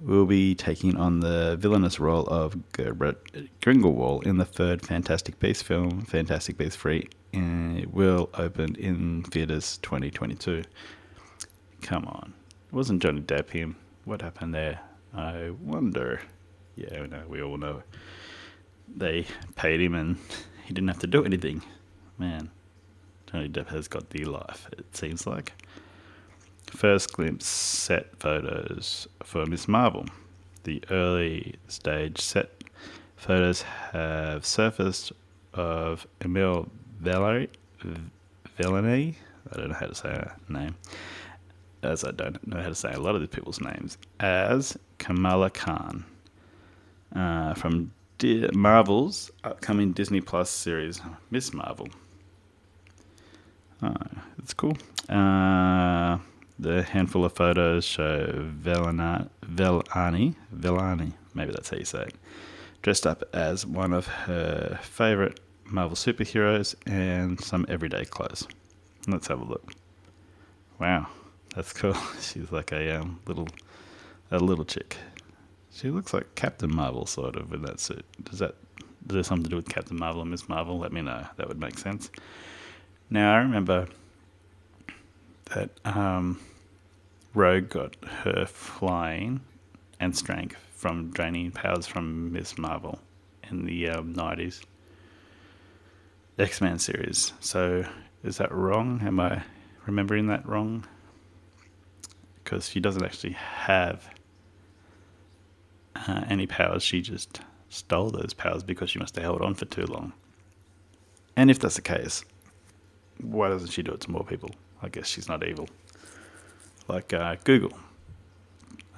will 0.00 0.26
be 0.26 0.54
taking 0.54 0.96
on 0.96 1.20
the 1.20 1.56
villainous 1.58 2.00
role 2.00 2.26
of 2.26 2.56
Gellert 2.72 3.16
Grindelwald 3.62 4.26
in 4.26 4.38
the 4.38 4.44
third 4.44 4.82
Fantastic 4.82 5.38
Beasts 5.38 5.62
film, 5.62 6.02
Fantastic 6.02 6.56
Beasts 6.58 6.76
3, 6.76 7.08
and 7.32 7.78
it 7.78 7.92
will 7.92 8.30
open 8.34 8.74
in 8.76 9.22
theaters 9.24 9.78
2022. 9.82 10.62
Come 11.82 12.06
on. 12.06 12.32
It 12.68 12.74
wasn't 12.74 13.02
Johnny 13.02 13.20
Depp 13.20 13.50
him. 13.50 13.76
What 14.04 14.22
happened 14.22 14.54
there? 14.54 14.80
I 15.14 15.50
wonder. 15.60 16.20
Yeah, 16.76 17.06
we 17.28 17.42
all 17.42 17.56
know. 17.56 17.82
They 18.96 19.26
paid 19.54 19.80
him 19.80 19.94
and 19.94 20.18
he 20.64 20.74
didn't 20.74 20.88
have 20.88 20.98
to 21.00 21.06
do 21.06 21.24
anything. 21.24 21.62
Man, 22.18 22.50
Johnny 23.30 23.48
Depp 23.48 23.68
has 23.68 23.88
got 23.88 24.10
the 24.10 24.24
life, 24.24 24.68
it 24.76 24.96
seems 24.96 25.26
like. 25.26 25.52
First 26.66 27.12
glimpse 27.12 27.46
set 27.46 28.16
photos 28.18 29.06
for 29.22 29.46
Miss 29.46 29.68
Marvel. 29.68 30.06
The 30.64 30.82
early 30.90 31.54
stage 31.68 32.20
set 32.20 32.50
photos 33.16 33.62
have 33.62 34.44
surfaced 34.44 35.12
of 35.52 36.06
Emil 36.20 36.68
Valerie, 37.00 37.50
I 37.84 39.56
don't 39.56 39.68
know 39.68 39.74
how 39.74 39.86
to 39.86 39.94
say 39.94 40.08
her 40.08 40.36
name, 40.48 40.74
as 41.84 42.04
I 42.04 42.10
don't 42.10 42.44
know 42.46 42.60
how 42.60 42.68
to 42.68 42.74
say 42.74 42.92
a 42.92 43.00
lot 43.00 43.14
of 43.14 43.20
these 43.20 43.30
people's 43.30 43.60
names, 43.60 43.98
as 44.20 44.76
Kamala 44.98 45.50
Khan 45.50 46.04
uh, 47.14 47.54
from 47.54 47.92
Di- 48.18 48.48
Marvel's 48.52 49.30
upcoming 49.44 49.92
Disney 49.92 50.20
Plus 50.20 50.50
series, 50.50 51.00
Miss 51.30 51.52
Marvel. 51.52 51.88
Oh, 53.82 53.94
it's 54.38 54.54
cool. 54.54 54.76
Uh, 55.08 56.18
the 56.58 56.82
handful 56.82 57.24
of 57.24 57.32
photos 57.32 57.84
show 57.84 58.50
Velana, 58.62 59.28
Velani, 59.44 60.34
Velani, 60.54 61.12
maybe 61.34 61.52
that's 61.52 61.68
how 61.68 61.76
you 61.76 61.84
say 61.84 62.02
it, 62.02 62.14
dressed 62.82 63.06
up 63.06 63.22
as 63.34 63.66
one 63.66 63.92
of 63.92 64.06
her 64.06 64.78
favorite 64.82 65.40
Marvel 65.66 65.96
superheroes 65.96 66.74
and 66.86 67.40
some 67.40 67.66
everyday 67.68 68.04
clothes. 68.04 68.46
Let's 69.06 69.26
have 69.26 69.40
a 69.40 69.44
look. 69.44 69.72
Wow, 70.80 71.08
that's 71.54 71.72
cool. 71.72 71.96
She's 72.20 72.50
like 72.52 72.72
a 72.72 73.00
um, 73.00 73.20
little, 73.26 73.48
a 74.30 74.38
little 74.38 74.64
chick. 74.64 74.96
She 75.72 75.90
looks 75.90 76.14
like 76.14 76.34
Captain 76.34 76.74
Marvel, 76.74 77.06
sort 77.06 77.36
of, 77.36 77.52
in 77.52 77.62
that 77.62 77.80
suit. 77.80 78.04
Does 78.22 78.38
that 78.38 78.54
it 79.12 79.24
something 79.24 79.44
to 79.44 79.50
do 79.50 79.56
with 79.56 79.68
Captain 79.68 79.98
Marvel 79.98 80.22
and 80.22 80.30
Miss 80.30 80.48
Marvel? 80.48 80.78
Let 80.78 80.92
me 80.92 81.02
know. 81.02 81.26
That 81.36 81.48
would 81.48 81.60
make 81.60 81.78
sense. 81.78 82.10
Now 83.10 83.34
I 83.34 83.38
remember 83.38 83.86
that 85.54 85.70
um, 85.84 86.40
Rogue 87.34 87.68
got 87.68 87.96
her 88.04 88.46
flying 88.46 89.40
and 90.00 90.16
strength 90.16 90.56
from 90.74 91.10
draining 91.10 91.50
powers 91.50 91.86
from 91.86 92.32
Miss 92.32 92.56
Marvel 92.56 92.98
in 93.50 93.64
the 93.64 93.90
um, 93.90 94.14
90s 94.14 94.62
X 96.38 96.60
Men 96.60 96.78
series. 96.78 97.32
So 97.40 97.84
is 98.22 98.38
that 98.38 98.52
wrong? 98.52 99.00
Am 99.04 99.20
I 99.20 99.42
remembering 99.86 100.28
that 100.28 100.46
wrong? 100.48 100.86
Because 102.44 102.68
she 102.68 102.78
doesn't 102.78 103.04
actually 103.04 103.32
have 103.32 104.08
uh, 105.96 106.24
any 106.28 106.46
powers. 106.46 106.82
She 106.82 107.00
just 107.00 107.40
stole 107.68 108.10
those 108.10 108.34
powers 108.34 108.62
because 108.62 108.90
she 108.90 108.98
must 108.98 109.16
have 109.16 109.24
held 109.24 109.42
on 109.42 109.54
for 109.54 109.64
too 109.64 109.86
long. 109.86 110.12
And 111.36 111.50
if 111.50 111.58
that's 111.58 111.76
the 111.76 111.82
case, 111.82 112.24
why 113.20 113.48
doesn't 113.48 113.70
she 113.70 113.82
do 113.82 113.92
it 113.92 114.00
to 114.02 114.10
more 114.10 114.24
people? 114.24 114.50
I 114.82 114.88
guess 114.88 115.08
she's 115.08 115.28
not 115.28 115.46
evil. 115.46 115.68
Like 116.88 117.12
uh, 117.12 117.36
Google. 117.44 117.72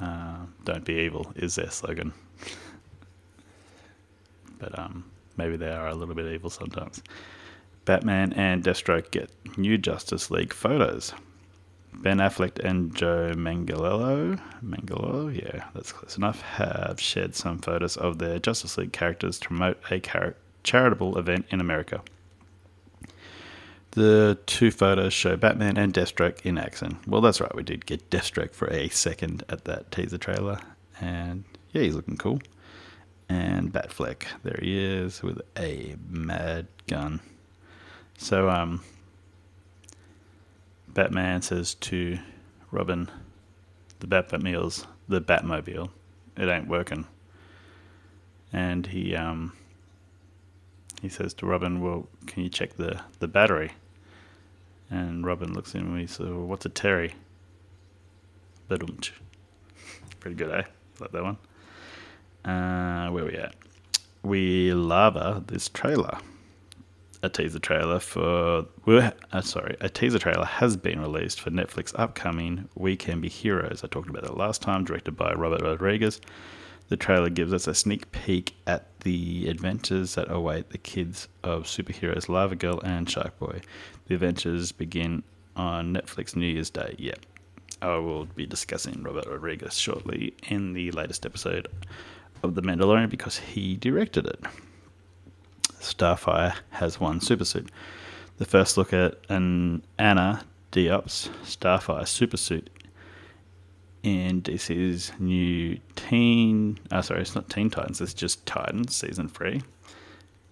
Uh, 0.00 0.38
don't 0.64 0.84
be 0.84 0.94
evil 0.94 1.32
is 1.36 1.54
their 1.54 1.70
slogan. 1.70 2.12
but 4.58 4.78
um, 4.78 5.04
maybe 5.36 5.56
they 5.56 5.70
are 5.70 5.88
a 5.88 5.94
little 5.94 6.14
bit 6.14 6.26
evil 6.26 6.50
sometimes. 6.50 7.02
Batman 7.84 8.32
and 8.32 8.64
Deathstroke 8.64 9.12
get 9.12 9.30
new 9.56 9.78
Justice 9.78 10.30
League 10.30 10.52
photos. 10.52 11.14
Ben 12.02 12.18
Affleck 12.18 12.58
and 12.64 12.94
Joe 12.94 13.32
Manganiello, 13.34 14.40
Manganiello, 14.64 15.34
yeah, 15.34 15.64
that's 15.74 15.92
close 15.92 16.16
enough, 16.16 16.40
have 16.42 17.00
shared 17.00 17.34
some 17.34 17.58
photos 17.58 17.96
of 17.96 18.18
their 18.18 18.38
Justice 18.38 18.76
League 18.78 18.92
characters 18.92 19.38
to 19.40 19.48
promote 19.48 19.78
a 19.90 19.98
char- 19.98 20.36
charitable 20.62 21.18
event 21.18 21.46
in 21.50 21.60
America. 21.60 22.02
The 23.92 24.38
two 24.46 24.70
photos 24.70 25.14
show 25.14 25.36
Batman 25.36 25.78
and 25.78 25.92
Deathstroke 25.92 26.42
in 26.44 26.58
action. 26.58 26.98
Well, 27.06 27.22
that's 27.22 27.40
right, 27.40 27.54
we 27.54 27.62
did 27.62 27.86
get 27.86 28.10
Deathstroke 28.10 28.54
for 28.54 28.68
a 28.68 28.88
second 28.90 29.42
at 29.48 29.64
that 29.64 29.90
teaser 29.90 30.18
trailer, 30.18 30.60
and 31.00 31.44
yeah, 31.72 31.82
he's 31.82 31.94
looking 31.94 32.18
cool. 32.18 32.40
And 33.28 33.72
Batfleck, 33.72 34.24
there 34.44 34.58
he 34.60 34.78
is 34.78 35.22
with 35.22 35.40
a 35.58 35.96
mad 36.08 36.68
gun. 36.86 37.20
So, 38.18 38.48
um, 38.48 38.82
Batman 40.96 41.42
says 41.42 41.74
to 41.74 42.18
Robin, 42.70 43.10
the 44.00 44.06
Batmobile's 44.06 44.86
the 45.06 45.20
Batmobile, 45.20 45.90
it 46.38 46.48
ain't 46.48 46.68
working. 46.68 47.04
And 48.50 48.86
he 48.86 49.14
um 49.14 49.52
he 51.02 51.10
says 51.10 51.34
to 51.34 51.46
Robin, 51.46 51.82
Well, 51.82 52.08
can 52.24 52.44
you 52.44 52.48
check 52.48 52.78
the, 52.78 52.98
the 53.18 53.28
battery? 53.28 53.72
And 54.88 55.26
Robin 55.26 55.52
looks 55.52 55.74
at 55.74 55.82
him 55.82 55.88
and 55.88 56.00
he 56.00 56.06
says, 56.06 56.28
well, 56.28 56.46
What's 56.46 56.64
a 56.64 56.70
Terry? 56.70 57.14
Pretty 60.18 60.36
good, 60.36 60.50
eh? 60.50 60.62
Like 60.98 61.12
that 61.12 61.22
one. 61.22 61.36
Uh, 62.42 63.10
where 63.10 63.26
we 63.26 63.34
at? 63.36 63.54
We 64.22 64.72
lava 64.72 65.44
this 65.46 65.68
trailer 65.68 66.20
a 67.22 67.28
teaser 67.28 67.58
trailer 67.58 67.98
for 67.98 68.66
uh, 68.86 69.40
sorry 69.40 69.76
a 69.80 69.88
teaser 69.88 70.18
trailer 70.18 70.44
has 70.44 70.76
been 70.76 71.00
released 71.00 71.40
for 71.40 71.50
Netflix 71.50 71.92
upcoming 71.98 72.68
We 72.74 72.96
Can 72.96 73.20
Be 73.20 73.28
Heroes. 73.28 73.82
I 73.82 73.88
talked 73.88 74.08
about 74.08 74.22
that 74.22 74.36
last 74.36 74.62
time, 74.62 74.84
directed 74.84 75.16
by 75.16 75.32
Robert 75.32 75.62
Rodriguez. 75.62 76.20
The 76.88 76.96
trailer 76.96 77.30
gives 77.30 77.52
us 77.52 77.66
a 77.66 77.74
sneak 77.74 78.12
peek 78.12 78.54
at 78.66 79.00
the 79.00 79.48
adventures 79.48 80.14
that 80.14 80.30
await 80.30 80.70
the 80.70 80.78
kids 80.78 81.26
of 81.42 81.64
superheroes 81.64 82.28
Lava 82.28 82.54
Girl 82.54 82.80
and 82.84 83.10
Shark 83.10 83.38
Boy. 83.38 83.60
The 84.06 84.14
adventures 84.14 84.70
begin 84.70 85.24
on 85.56 85.94
Netflix 85.94 86.36
New 86.36 86.46
Year's 86.46 86.70
Day. 86.70 86.94
Yep. 86.98 87.18
I 87.82 87.96
will 87.96 88.26
be 88.26 88.46
discussing 88.46 89.02
Robert 89.02 89.26
Rodriguez 89.26 89.76
shortly 89.76 90.34
in 90.48 90.74
the 90.74 90.92
latest 90.92 91.26
episode 91.26 91.68
of 92.42 92.54
The 92.54 92.62
Mandalorian 92.62 93.10
because 93.10 93.38
he 93.38 93.76
directed 93.76 94.26
it. 94.26 94.40
Starfire 95.94 96.54
has 96.70 97.00
one 97.00 97.20
supersuit. 97.20 97.68
The 98.38 98.44
first 98.44 98.76
look 98.76 98.92
at 98.92 99.18
an 99.28 99.82
Anna 99.98 100.44
Diop's 100.72 101.30
Starfire 101.44 102.02
supersuit 102.02 102.66
in 104.02 104.42
DC's 104.42 105.12
new 105.18 105.78
Teen. 105.94 106.78
Oh, 106.92 107.00
sorry, 107.00 107.22
it's 107.22 107.34
not 107.34 107.48
Teen 107.48 107.70
Titans. 107.70 108.00
It's 108.00 108.14
just 108.14 108.44
Titans 108.46 108.94
season 108.94 109.28
three 109.28 109.62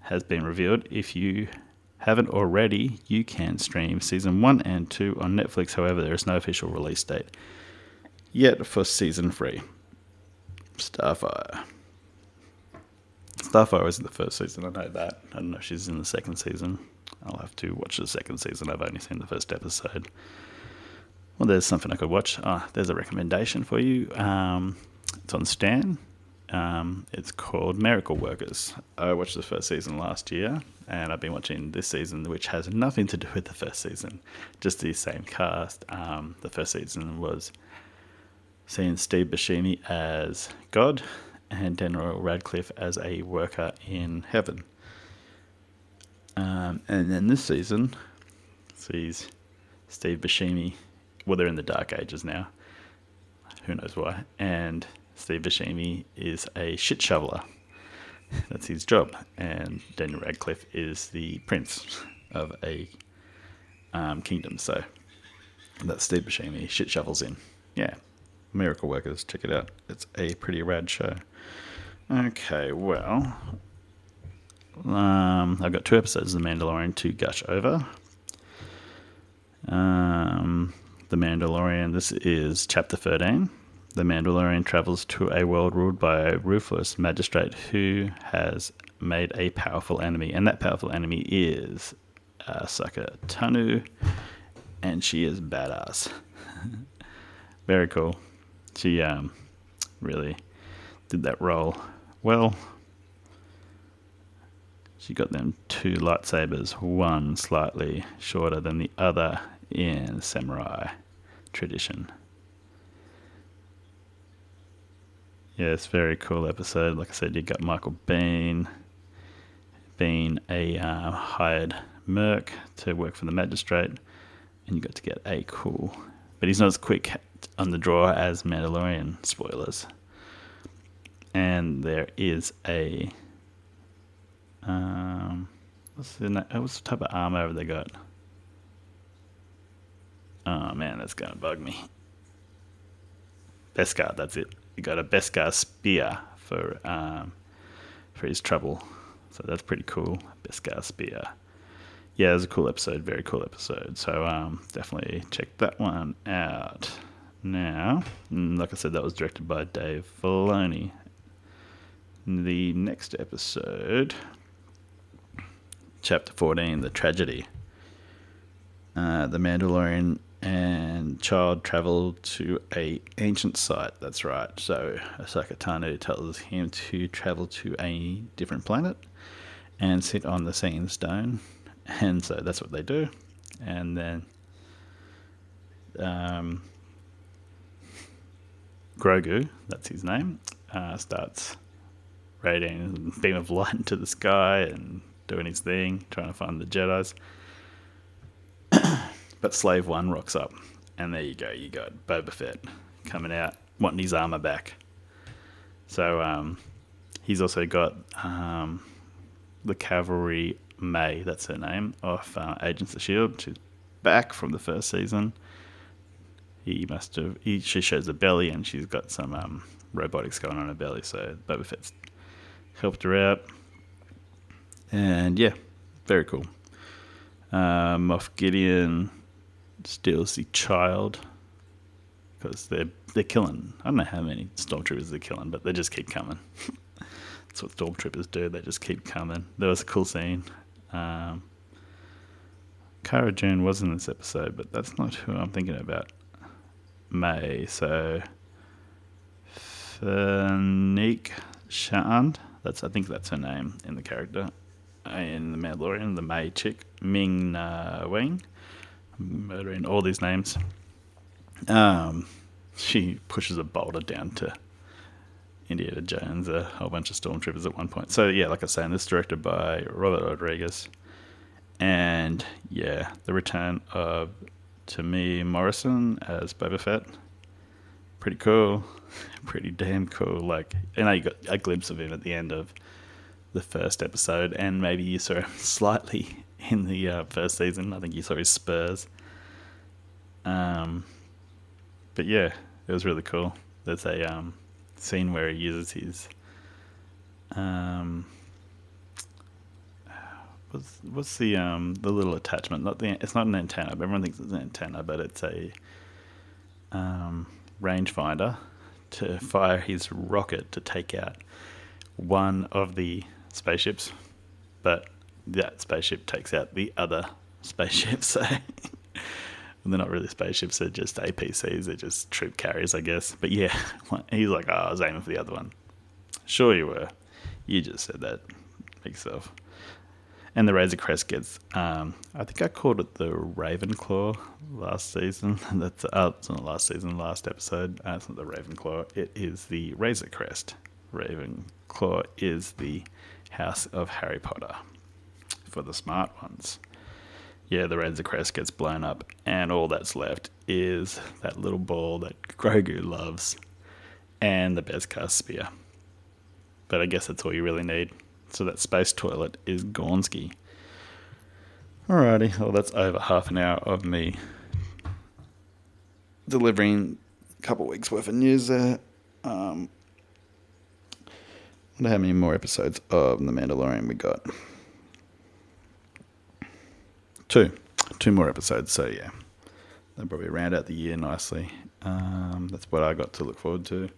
has 0.01 0.23
been 0.23 0.45
revealed. 0.45 0.87
If 0.91 1.17
you 1.17 1.49
haven't 1.99 2.29
already, 2.29 3.01
you 3.07 3.25
can 3.25 3.59
stream 3.59 4.01
season 4.01 4.43
one 4.43 4.61
and 4.63 4.91
two 4.91 5.17
on 5.21 5.37
Netflix. 5.37 5.75
However, 5.75 6.03
there 6.03 6.15
is 6.15 6.27
no 6.27 6.37
official 6.37 6.71
release 6.71 7.03
date 7.03 7.29
yet 8.33 8.67
for 8.67 8.85
season 8.85 9.31
three. 9.31 9.63
Starfire. 10.77 11.65
Starfire 13.37 13.85
was 13.85 13.99
in 13.99 14.05
the 14.05 14.11
first 14.11 14.39
season. 14.39 14.65
I 14.65 14.71
know 14.71 14.89
that. 14.89 15.21
I 15.33 15.37
don't 15.37 15.51
know 15.51 15.59
if 15.59 15.65
she's 15.65 15.89
in 15.89 15.99
the 15.99 16.05
second 16.05 16.37
season. 16.37 16.79
I'll 17.25 17.39
have 17.39 17.57
to 17.57 17.75
watch 17.75 17.97
the 17.97 18.07
second 18.07 18.39
season. 18.39 18.71
I've 18.71 18.83
only 18.83 19.01
seen 19.01 19.19
the 19.19 19.27
first 19.27 19.53
episode. 19.53 20.09
Well, 21.39 21.47
there's 21.47 21.67
something 21.67 21.91
I 21.91 21.97
could 21.97 22.11
watch. 22.11 22.39
Oh, 22.43 22.65
there's 22.75 22.91
a 22.91 22.95
recommendation 22.95 23.65
for 23.65 23.81
you. 23.81 24.11
Um, 24.15 24.77
it's 25.25 25.35
on 25.35 25.45
Stan. 25.45 25.99
Um, 26.51 27.07
it's 27.13 27.33
called 27.33 27.83
Miracle 27.83 28.17
Workers. 28.17 28.75
I 28.97 29.13
watched 29.15 29.35
the 29.35 29.43
first 29.43 29.69
season 29.69 29.99
last 29.99 30.31
year, 30.31 30.61
and 30.87 31.13
I've 31.13 31.21
been 31.21 31.33
watching 31.33 31.73
this 31.73 31.89
season, 31.89 32.23
which 32.25 32.47
has 32.49 32.69
nothing 32.69 33.07
to 33.09 33.17
do 33.17 33.27
with 33.35 33.47
the 33.47 33.55
first 33.55 33.81
season, 33.81 34.21
just 34.61 34.81
the 34.81 34.93
same 34.93 35.25
cast. 35.27 35.85
Um, 35.89 36.37
the 36.43 36.51
first 36.51 36.73
season 36.73 37.19
was 37.19 37.51
seeing 38.67 38.97
Steve 38.97 39.27
Buscemi 39.27 39.83
as 39.89 40.49
God 40.71 41.03
and 41.51 41.77
Daniel 41.77 42.21
Radcliffe 42.21 42.73
as 42.77 42.99
a 42.99 43.23
worker 43.23 43.73
in 43.87 44.25
heaven. 44.29 44.65
Um, 46.37 46.81
and 46.89 47.11
then 47.13 47.29
this 47.29 47.45
season 47.45 47.95
sees 48.75 49.29
Steve 49.89 50.21
Buscemi. 50.21 50.75
Well, 51.27 51.37
they're 51.37 51.47
in 51.47 51.55
the 51.55 51.63
Dark 51.63 51.93
Ages 51.93 52.25
now. 52.25 52.49
Who 53.65 53.75
knows 53.75 53.97
why? 53.97 54.25
And 54.39 54.87
Steve 55.15 55.43
Buscemi 55.43 56.05
is 56.17 56.47
a 56.57 56.77
shit 56.77 57.01
shoveler. 57.01 57.43
That's 58.51 58.67
his 58.67 58.85
job. 58.85 59.15
And 59.39 59.81
Daniel 59.97 60.21
Radcliffe 60.21 60.67
is 60.75 61.09
the 61.09 61.39
prince 61.41 62.05
of 62.33 62.53
a 62.63 62.89
um, 63.93 64.21
kingdom. 64.23 64.59
So 64.59 64.83
that's 65.85 66.05
Steve 66.05 66.25
Buscemi 66.25 66.69
shit 66.69 66.91
shovels 66.91 67.23
in. 67.23 67.37
Yeah. 67.75 67.95
Miracle 68.55 68.89
Workers. 68.89 69.25
Check 69.25 69.45
it 69.45 69.53
out. 69.53 69.71
It's 69.89 70.07
a 70.17 70.35
pretty 70.35 70.63
rad 70.63 70.89
show. 70.89 71.17
Okay, 72.11 72.73
well, 72.73 73.37
um, 74.85 75.59
I've 75.63 75.73
got 75.73 75.85
two 75.85 75.97
episodes 75.97 76.35
of 76.35 76.43
The 76.43 76.49
Mandalorian 76.49 76.95
to 76.97 77.13
gush 77.13 77.43
over. 77.49 77.87
Um, 79.69 80.75
the 81.09 81.17
Mandalorian, 81.17 81.93
this 81.93 82.13
is 82.13 82.67
chapter 82.67 82.97
13. 82.97 83.49
The 83.95 84.03
Mandalorian 84.03 84.65
travels 84.65 85.05
to 85.07 85.31
a 85.33 85.45
world 85.45 85.75
ruled 85.75 85.99
by 85.99 86.21
a 86.21 86.39
ruthless 86.39 86.99
magistrate 86.99 87.55
who 87.55 88.09
has 88.25 88.73
made 89.01 89.33
a 89.37 89.51
powerful 89.51 90.01
enemy, 90.01 90.33
and 90.33 90.47
that 90.47 90.61
powerful 90.61 90.91
enemy 90.91 91.21
is 91.29 91.95
Ahsoka 92.49 93.17
Tano, 93.29 93.87
and 94.83 95.03
she 95.03 95.25
is 95.25 95.41
badass. 95.41 96.13
Very 97.67 97.89
cool. 97.89 98.17
She 98.77 99.03
um, 99.03 99.33
really 100.01 100.37
did 101.09 101.23
that 101.25 101.41
role 101.41 101.77
well. 102.23 102.55
She 104.99 105.13
got 105.13 105.31
them 105.31 105.55
two 105.69 105.95
lightsabers, 105.95 106.81
one 106.81 107.37
slightly 107.37 108.05
shorter 108.19 108.61
than 108.61 108.79
the 108.79 108.91
other 108.97 109.39
in 109.71 110.23
samurai 110.23 110.89
tradition. 111.53 112.11
Yeah, 115.57 115.69
Yes, 115.71 115.87
very 115.87 116.17
cool 116.17 116.49
episode. 116.49 116.97
Like 116.97 117.11
I 117.11 117.13
said, 117.13 117.37
you 117.37 117.43
got 117.43 117.61
Michael 117.61 117.95
Biehn 118.07 118.67
being 119.99 120.39
a 120.49 120.79
uh, 120.79 121.13
hired 121.13 121.77
merc 122.07 122.51
to 122.79 122.95
work 122.95 123.15
for 123.15 123.25
the 123.27 123.31
magistrate, 123.31 123.93
and 124.67 124.75
you 124.75 124.81
got 124.81 124.95
to 124.97 125.03
get 125.03 125.19
a 125.25 125.45
cool. 125.47 125.97
But 126.41 126.49
he's 126.49 126.59
not 126.59 126.67
as 126.67 126.77
quick 126.77 127.13
on 127.59 127.71
the 127.71 127.79
draw 127.79 128.13
as 128.13 128.43
Mandalorian. 128.43 129.25
Spoilers. 129.25 129.87
And 131.33 131.83
there 131.83 132.09
is 132.17 132.53
a 132.67 133.11
um, 134.67 135.49
what's 135.95 136.17
the 136.17 136.47
what's 136.53 136.81
the 136.81 136.85
type 136.85 137.03
of 137.03 137.09
armor 137.11 137.47
have 137.47 137.55
they 137.55 137.65
got? 137.65 137.91
Oh 140.47 140.75
man, 140.75 140.99
that's 140.99 141.15
gonna 141.15 141.37
bug 141.37 141.61
me. 141.61 141.85
Beskar, 143.75 144.15
that's 144.17 144.37
it. 144.37 144.55
You 144.77 144.83
got 144.83 144.99
a 144.99 145.05
Beskar 145.05 145.53
spear 145.53 146.19
for 146.37 146.79
um, 146.85 147.33
for 148.15 148.27
his 148.27 148.41
trouble, 148.41 148.83
so 149.31 149.45
that's 149.47 149.63
pretty 149.63 149.85
cool. 149.87 150.19
Beskar 150.45 150.83
spear. 150.83 151.23
Yeah, 152.17 152.31
it 152.31 152.35
was 152.35 152.45
a 152.45 152.49
cool 152.49 152.69
episode. 152.69 153.03
Very 153.03 153.25
cool 153.25 153.43
episode. 153.43 153.99
So 153.99 154.25
um, 154.25 154.63
definitely 154.73 155.25
check 155.31 155.49
that 155.59 155.81
one 155.81 156.15
out. 156.27 156.91
Now, 157.47 158.03
mm, 158.33 158.57
like 158.57 158.73
I 158.73 158.77
said, 158.77 158.95
that 158.95 159.03
was 159.03 159.13
directed 159.13 159.47
by 159.47 159.65
Dave 159.65 160.11
Filoni. 160.23 160.93
The 162.27 162.73
next 162.73 163.15
episode 163.19 164.15
chapter 166.01 166.33
14, 166.33 166.81
The 166.81 166.89
Tragedy. 166.89 167.47
Uh, 168.97 169.27
the 169.27 169.37
Mandalorian 169.37 170.21
and 170.41 171.21
child 171.21 171.65
travel 171.65 172.15
to 172.23 172.63
a 172.75 173.03
ancient 173.19 173.59
site. 173.59 173.93
That's 174.01 174.25
right. 174.25 174.49
So 174.59 174.99
Ahsoka 175.19 175.57
Tano 175.57 176.01
tells 176.01 176.39
him 176.39 176.71
to 176.71 177.09
travel 177.09 177.47
to 177.49 177.77
a 177.79 178.23
different 178.37 178.65
planet 178.65 178.97
and 179.79 180.03
sit 180.03 180.25
on 180.25 180.45
the 180.45 180.55
Seeing 180.55 180.89
Stone, 180.89 181.41
and 182.01 182.25
so 182.25 182.37
that's 182.37 182.63
what 182.63 182.73
they 182.73 182.83
do. 182.83 183.11
And 183.63 183.99
then 183.99 184.25
um, 185.99 186.63
Grogu, 188.99 189.49
that's 189.69 189.89
his 189.89 190.05
name, 190.05 190.41
uh, 190.73 190.97
starts 190.97 191.57
radiating 192.43 193.13
a 193.17 193.21
beam 193.21 193.37
of 193.37 193.51
light 193.51 193.75
into 193.75 193.97
the 193.97 194.07
sky 194.07 194.61
and 194.61 195.01
doing 195.27 195.47
his 195.47 195.61
thing, 195.61 196.05
trying 196.11 196.29
to 196.29 196.33
find 196.33 196.61
the 196.61 196.67
Jedi's. 196.67 197.15
but 199.41 199.55
Slave 199.55 199.87
One 199.87 200.11
rocks 200.11 200.37
up, 200.37 200.53
and 200.99 201.13
there 201.13 201.23
you 201.23 201.35
go. 201.35 201.51
You 201.51 201.71
got 201.71 201.93
Boba 202.07 202.31
Fett 202.31 202.59
coming 203.05 203.33
out, 203.33 203.57
wanting 203.81 203.99
his 203.99 204.13
armor 204.13 204.39
back. 204.39 204.75
So 205.87 206.21
um, 206.21 206.59
he's 207.23 207.41
also 207.41 207.67
got 207.67 207.97
um, 208.23 208.83
the 209.65 209.75
cavalry 209.75 210.59
May, 210.81 211.23
that's 211.23 211.47
her 211.47 211.57
name, 211.57 211.95
of 212.03 212.37
uh, 212.37 212.57
Agents 212.63 212.95
of 212.95 213.03
Shield. 213.03 213.41
She's 213.41 213.57
back 214.03 214.33
from 214.33 214.51
the 214.51 214.59
first 214.59 214.91
season. 214.91 215.33
He 216.65 216.87
must 216.89 217.17
have. 217.17 217.37
He, 217.41 217.61
she 217.61 217.81
shows 217.81 218.07
the 218.07 218.15
belly, 218.15 218.49
and 218.51 218.67
she's 218.67 218.87
got 218.87 219.11
some 219.11 219.35
um, 219.35 219.63
robotics 219.93 220.39
going 220.39 220.57
on 220.57 220.69
her 220.69 220.75
belly. 220.75 221.03
So 221.03 221.37
Boba 221.49 221.67
Fett's 221.67 221.93
helped 222.81 223.03
her 223.03 223.17
out. 223.17 223.43
And 224.91 225.39
yeah, 225.39 225.53
very 226.07 226.25
cool. 226.25 226.45
Uh, 227.53 227.97
Moff 227.97 228.31
Gideon 228.37 229.11
steals 229.85 230.35
the 230.35 230.45
child 230.53 231.21
because 232.39 232.67
they're 232.67 232.89
they're 233.15 233.23
killing. 233.23 233.73
I 233.83 233.85
don't 233.85 233.97
know 233.97 234.05
how 234.05 234.23
many 234.23 234.49
stormtroopers 234.57 235.11
they're 235.11 235.19
killing, 235.19 235.51
but 235.51 235.65
they 235.65 235.73
just 235.73 235.91
keep 235.91 236.11
coming. 236.11 236.39
That's 237.49 237.63
what 237.63 237.77
stormtroopers 237.77 238.31
do. 238.31 238.49
They 238.49 238.61
just 238.61 238.81
keep 238.81 239.05
coming. 239.05 239.47
There 239.59 239.69
was 239.69 239.83
a 239.83 239.85
cool 239.85 240.05
scene. 240.05 240.45
Um, 240.93 241.43
Cara 243.05 243.31
Dune 243.33 243.63
was 243.63 243.83
in 243.83 243.93
this 243.93 244.09
episode, 244.09 244.57
but 244.57 244.73
that's 244.73 244.99
not 244.99 245.15
who 245.15 245.33
I'm 245.35 245.51
thinking 245.51 245.77
about. 245.77 246.11
May. 247.11 247.67
So 247.67 248.23
Fennec 249.47 251.33
Shand. 251.69 252.39
That's 252.63 252.83
I 252.83 252.89
think 252.89 253.09
that's 253.09 253.29
her 253.31 253.37
name 253.37 253.79
in 253.87 253.95
the 253.95 254.03
character 254.03 254.49
in 255.07 255.53
The 255.53 255.59
Mandalorian, 255.59 256.17
the 256.17 256.23
May 256.23 256.51
chick, 256.51 256.85
Ming 257.03 257.53
Na 257.53 258.07
Wang, 258.07 258.43
murdering 259.19 259.87
all 259.87 260.03
these 260.03 260.21
names. 260.21 260.57
Um, 261.69 262.27
she 262.77 263.21
pushes 263.29 263.59
a 263.59 263.65
boulder 263.65 264.01
down 264.01 264.31
to 264.33 264.53
Indiana 265.69 266.01
Jones, 266.01 266.49
a 266.49 266.65
whole 266.65 266.91
bunch 266.91 267.11
of 267.11 267.17
stormtroopers 267.17 267.67
at 267.67 267.77
one 267.77 267.89
point. 267.89 268.11
So 268.11 268.29
yeah, 268.29 268.49
like 268.49 268.63
I 268.63 268.65
was 268.65 268.73
saying, 268.73 268.91
this 268.91 269.03
is 269.03 269.09
directed 269.09 269.43
by 269.43 269.85
Robert 269.91 270.25
Rodriguez, 270.25 270.89
and 271.81 272.45
yeah, 272.69 273.13
the 273.25 273.33
return 273.33 273.81
of 273.93 274.31
Temuera 274.87 275.45
Morrison 275.45 276.19
as 276.27 276.53
Boba 276.53 276.81
Fett. 276.81 277.03
Pretty 278.21 278.37
cool, 278.37 278.85
pretty 279.45 279.71
damn 279.71 280.09
cool. 280.09 280.41
Like, 280.41 280.75
and 280.97 281.09
I 281.09 281.19
got 281.19 281.35
a 281.49 281.59
glimpse 281.59 281.91
of 281.91 282.01
him 282.01 282.13
at 282.13 282.23
the 282.23 282.33
end 282.33 282.53
of 282.53 282.73
the 283.53 283.61
first 283.63 284.03
episode, 284.03 284.53
and 284.55 284.81
maybe 284.81 285.03
you 285.03 285.19
saw 285.19 285.35
him 285.35 285.51
slightly 285.57 286.45
in 286.71 286.87
the 286.87 287.09
uh, 287.09 287.25
first 287.25 287.59
season. 287.59 287.93
I 287.93 288.01
think 288.01 288.15
you 288.15 288.23
saw 288.23 288.35
his 288.35 288.51
spurs. 288.51 289.07
Um, 290.45 291.05
but 292.15 292.27
yeah, 292.27 292.53
it 292.87 292.93
was 292.93 293.05
really 293.05 293.23
cool. 293.23 293.55
There's 293.85 294.05
a 294.05 294.31
um, 294.33 294.55
scene 294.97 295.33
where 295.33 295.49
he 295.51 295.57
uses 295.57 295.93
his 295.93 296.29
um, 297.53 298.27
what's 300.75 300.99
what's 301.03 301.39
the 301.39 301.57
um 301.57 301.95
the 301.95 302.11
little 302.11 302.35
attachment? 302.35 302.85
Not 302.85 302.99
the 302.99 303.17
it's 303.21 303.35
not 303.35 303.47
an 303.47 303.55
antenna. 303.55 303.93
Everyone 303.93 304.23
thinks 304.23 304.41
it's 304.41 304.53
an 304.53 304.61
antenna, 304.61 305.03
but 305.03 305.21
it's 305.21 305.43
a 305.43 305.73
um, 306.93 307.47
rangefinder 307.81 308.57
to 309.11 309.39
fire 309.39 309.79
his 309.79 310.11
rocket 310.13 310.71
to 310.73 310.81
take 310.81 311.15
out 311.15 311.37
one 312.17 312.69
of 312.73 312.95
the 312.95 313.23
spaceships, 313.53 314.13
but 314.83 315.07
that 315.47 315.81
spaceship 315.81 316.27
takes 316.27 316.53
out 316.53 316.75
the 316.75 316.93
other 316.97 317.25
spaceships. 317.63 318.37
So 319.85 319.91
they're 319.91 319.99
not 319.99 320.09
really 320.09 320.29
spaceships; 320.29 320.79
they're 320.79 320.89
just 320.89 321.17
APCs. 321.17 321.85
They're 321.85 321.95
just 321.95 322.31
troop 322.31 322.57
carriers, 322.57 322.95
I 322.95 323.03
guess. 323.03 323.37
But 323.39 323.51
yeah, 323.51 323.79
he's 324.31 324.49
like, 324.49 324.65
"Oh, 324.67 324.73
I 324.73 324.91
was 324.91 325.03
aiming 325.03 325.21
for 325.21 325.29
the 325.29 325.37
other 325.37 325.53
one." 325.53 325.73
Sure, 326.47 326.75
you 326.75 326.87
were. 326.87 327.09
You 327.67 327.83
just 327.83 328.07
said 328.07 328.23
that 328.23 328.41
yourself. 329.05 329.53
And 330.57 330.69
the 330.69 330.75
Razor 330.75 330.97
Crest 330.97 331.29
gets, 331.29 331.59
um, 331.75 332.15
I 332.35 332.45
think 332.45 332.63
I 332.63 332.69
called 332.69 333.01
it 333.01 333.15
the 333.15 333.31
Ravenclaw 333.31 334.37
last 334.73 335.13
season. 335.13 335.59
That's 335.73 336.05
uh, 336.05 336.33
it's 336.39 336.49
not 336.49 336.65
last 336.65 336.87
season, 336.87 337.19
last 337.19 337.49
episode. 337.49 338.01
Uh, 338.05 338.15
it's 338.17 338.29
not 338.29 338.37
the 338.37 338.45
Ravenclaw. 338.45 339.17
It 339.17 339.33
is 339.35 339.65
the 339.65 339.95
Razor 339.95 340.29
Crest. 340.29 340.77
Ravenclaw 341.13 342.25
is 342.39 342.73
the 342.73 343.03
House 343.51 343.87
of 343.87 344.09
Harry 344.09 344.39
Potter 344.39 344.75
for 345.69 345.83
the 345.83 345.95
smart 345.95 346.31
ones. 346.41 346.79
Yeah, 347.69 347.87
the 347.87 347.99
Razor 347.99 348.23
Crest 348.23 348.55
gets 348.55 348.71
blown 348.71 349.03
up, 349.03 349.25
and 349.47 349.73
all 349.73 349.89
that's 349.89 350.15
left 350.15 350.51
is 350.69 351.19
that 351.41 351.59
little 351.59 351.79
ball 351.79 352.21
that 352.21 352.41
Grogu 352.43 353.03
loves 353.05 353.57
and 354.41 354.77
the 354.77 354.83
Beskar 354.83 355.29
spear. 355.31 355.69
But 356.89 357.01
I 357.01 357.07
guess 357.07 357.27
that's 357.27 357.45
all 357.45 357.53
you 357.53 357.65
really 357.65 357.83
need. 357.83 358.11
So 358.55 358.65
that 358.65 358.79
space 358.79 359.13
toilet 359.13 359.57
is 359.67 359.85
Gornsky. 359.85 360.53
Alrighty, 362.09 362.59
well, 362.59 362.71
that's 362.71 362.93
over 362.95 363.19
half 363.19 363.51
an 363.51 363.59
hour 363.59 363.79
of 363.79 364.05
me 364.05 364.37
delivering 366.49 367.19
a 367.59 367.63
couple 367.63 367.87
weeks 367.87 368.11
worth 368.11 368.29
of 368.29 368.35
news 368.35 368.69
there. 368.69 368.99
Um, 369.43 369.89
wonder 371.99 372.11
how 372.11 372.19
many 372.19 372.33
more 372.33 372.55
episodes 372.55 373.01
of 373.11 373.45
The 373.45 373.53
Mandalorian 373.53 374.07
we 374.07 374.15
got. 374.15 374.47
Two. 377.49 377.73
Two 378.19 378.33
more 378.33 378.49
episodes, 378.49 378.93
so 378.93 379.07
yeah. 379.07 379.31
They'll 380.17 380.27
probably 380.27 380.49
round 380.49 380.75
out 380.75 380.87
the 380.87 380.95
year 380.95 381.17
nicely. 381.17 381.71
Um, 382.03 382.69
that's 382.71 382.85
what 382.93 383.03
I 383.03 383.15
got 383.15 383.33
to 383.35 383.45
look 383.45 383.59
forward 383.59 383.85
to. 383.87 384.11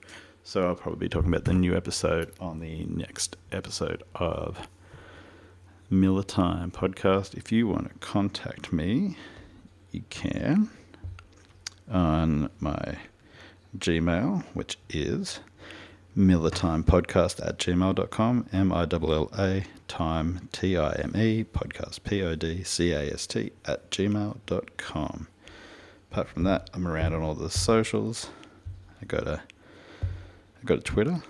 So 0.48 0.68
I'll 0.68 0.76
probably 0.76 1.06
be 1.06 1.08
talking 1.08 1.28
about 1.28 1.44
the 1.44 1.52
new 1.52 1.76
episode 1.76 2.32
on 2.38 2.60
the 2.60 2.84
next 2.84 3.36
episode 3.50 4.04
of 4.14 4.68
Miller 5.90 6.22
Time 6.22 6.70
podcast. 6.70 7.34
If 7.34 7.50
you 7.50 7.66
want 7.66 7.88
to 7.88 7.94
contact 7.98 8.72
me, 8.72 9.16
you 9.90 10.04
can 10.08 10.70
on 11.90 12.48
my 12.60 12.96
Gmail, 13.76 14.44
which 14.54 14.78
is 14.88 15.40
millertimepodcast 16.16 17.44
at 17.44 17.58
gmail.com, 17.58 18.46
M-I-L-L-A, 18.52 19.64
time, 19.88 20.48
T-I-M-E, 20.52 21.44
podcast, 21.52 22.04
P-O-D-C-A-S-T, 22.04 23.52
at 23.64 23.90
gmail.com. 23.90 25.26
Apart 26.12 26.28
from 26.28 26.44
that, 26.44 26.70
I'm 26.72 26.86
around 26.86 27.14
on 27.14 27.22
all 27.22 27.34
the 27.34 27.50
socials. 27.50 28.28
I 29.02 29.06
got 29.06 29.26
a 29.26 29.42
got 30.66 30.78
a 30.78 30.82
Twitter. 30.82 31.22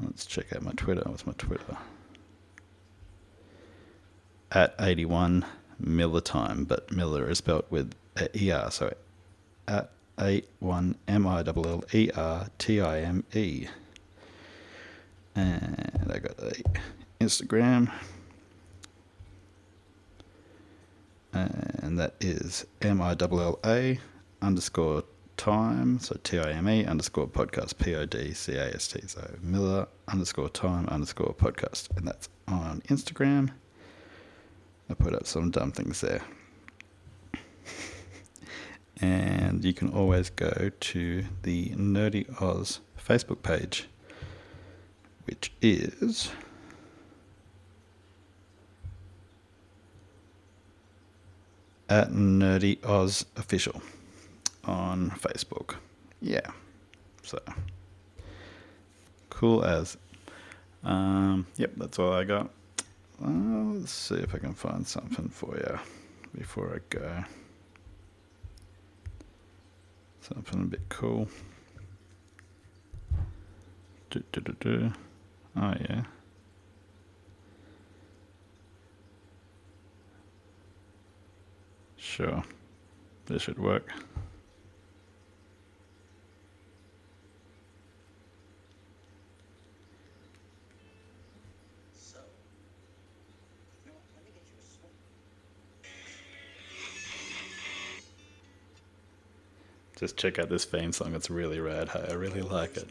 Let's 0.00 0.26
check 0.26 0.52
out 0.54 0.62
my 0.62 0.72
Twitter. 0.72 1.02
What's 1.06 1.26
my 1.26 1.32
Twitter? 1.38 1.76
At 4.50 4.74
81 4.80 5.44
Miller 5.78 6.20
time, 6.20 6.64
but 6.64 6.90
Miller 6.90 7.30
is 7.30 7.38
spelled 7.38 7.64
with 7.70 7.94
ER, 8.18 8.68
so 8.70 8.92
at 9.68 9.90
81 10.18 10.96
M 11.06 11.26
I 11.26 11.38
L 11.40 11.66
L 11.66 11.84
E 11.92 12.10
R 12.16 12.48
T 12.58 12.80
I 12.80 13.00
M 13.00 13.24
E. 13.32 13.68
And 15.36 16.10
I 16.12 16.18
got 16.18 16.38
a 16.38 16.62
Instagram. 17.20 17.90
And 21.32 21.98
that 21.98 22.14
is 22.20 22.66
M 22.82 23.00
I 23.00 23.14
L 23.20 23.40
L 23.40 23.58
A 23.64 24.00
underscore 24.42 25.04
time, 25.40 25.98
so 25.98 26.18
T 26.22 26.38
I 26.38 26.50
M 26.50 26.68
E 26.68 26.84
underscore 26.84 27.26
podcast, 27.26 27.78
P 27.78 27.94
O 27.94 28.04
D 28.04 28.34
C 28.34 28.56
A 28.56 28.74
S 28.74 28.88
T. 28.88 29.00
So 29.06 29.36
Miller 29.40 29.88
underscore 30.06 30.50
time 30.50 30.86
underscore 30.88 31.34
podcast. 31.34 31.88
And 31.96 32.06
that's 32.06 32.28
on 32.46 32.82
Instagram. 32.88 33.50
I 34.90 34.94
put 34.94 35.14
up 35.14 35.26
some 35.26 35.50
dumb 35.50 35.72
things 35.72 36.02
there. 36.02 36.20
and 39.00 39.64
you 39.64 39.72
can 39.72 39.88
always 39.88 40.28
go 40.28 40.70
to 40.78 41.24
the 41.42 41.70
Nerdy 41.70 42.26
Oz 42.42 42.80
Facebook 43.02 43.42
page, 43.42 43.88
which 45.24 45.52
is. 45.62 46.30
At 51.88 52.10
Nerdy 52.10 52.84
Oz 52.84 53.24
Official 53.36 53.80
on 54.64 55.10
Facebook. 55.10 55.76
Yeah. 56.20 56.50
So 57.22 57.38
cool 59.28 59.64
as. 59.64 59.96
Um, 60.84 61.46
yep, 61.56 61.72
that's 61.76 61.98
all 61.98 62.12
I 62.12 62.24
got. 62.24 62.50
Uh, 63.22 63.74
let's 63.74 63.92
see 63.92 64.16
if 64.16 64.34
I 64.34 64.38
can 64.38 64.54
find 64.54 64.86
something 64.86 65.28
for 65.28 65.56
you 65.56 65.78
before 66.36 66.74
I 66.74 66.78
go. 66.88 67.24
Something 70.20 70.62
a 70.62 70.64
bit 70.64 70.88
cool. 70.88 71.28
Do, 74.10 74.22
do, 74.32 74.40
do, 74.40 74.56
do. 74.60 74.92
Oh, 75.56 75.74
yeah. 75.88 76.02
Sure. 81.96 82.42
This 83.26 83.42
should 83.42 83.58
work. 83.58 83.92
Just 100.00 100.16
check 100.16 100.38
out 100.38 100.48
this 100.48 100.64
theme 100.64 100.92
song. 100.92 101.14
It's 101.14 101.28
really 101.28 101.60
rad. 101.60 101.90
I 101.94 102.14
really 102.14 102.40
like 102.40 102.78
it. 102.78 102.88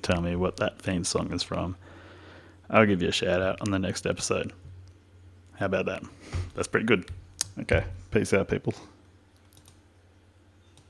Can 0.00 0.14
tell 0.14 0.22
me 0.22 0.36
what 0.36 0.56
that 0.56 0.78
theme 0.80 1.04
song 1.04 1.32
is 1.32 1.42
from, 1.42 1.76
I'll 2.68 2.86
give 2.86 3.02
you 3.02 3.08
a 3.08 3.12
shout 3.12 3.42
out 3.42 3.60
on 3.60 3.70
the 3.70 3.78
next 3.78 4.06
episode. 4.06 4.52
How 5.56 5.66
about 5.66 5.86
that? 5.86 6.02
That's 6.54 6.68
pretty 6.68 6.86
good. 6.86 7.10
Okay, 7.60 7.84
peace 8.10 8.32
out, 8.32 8.48
people. 8.48 8.74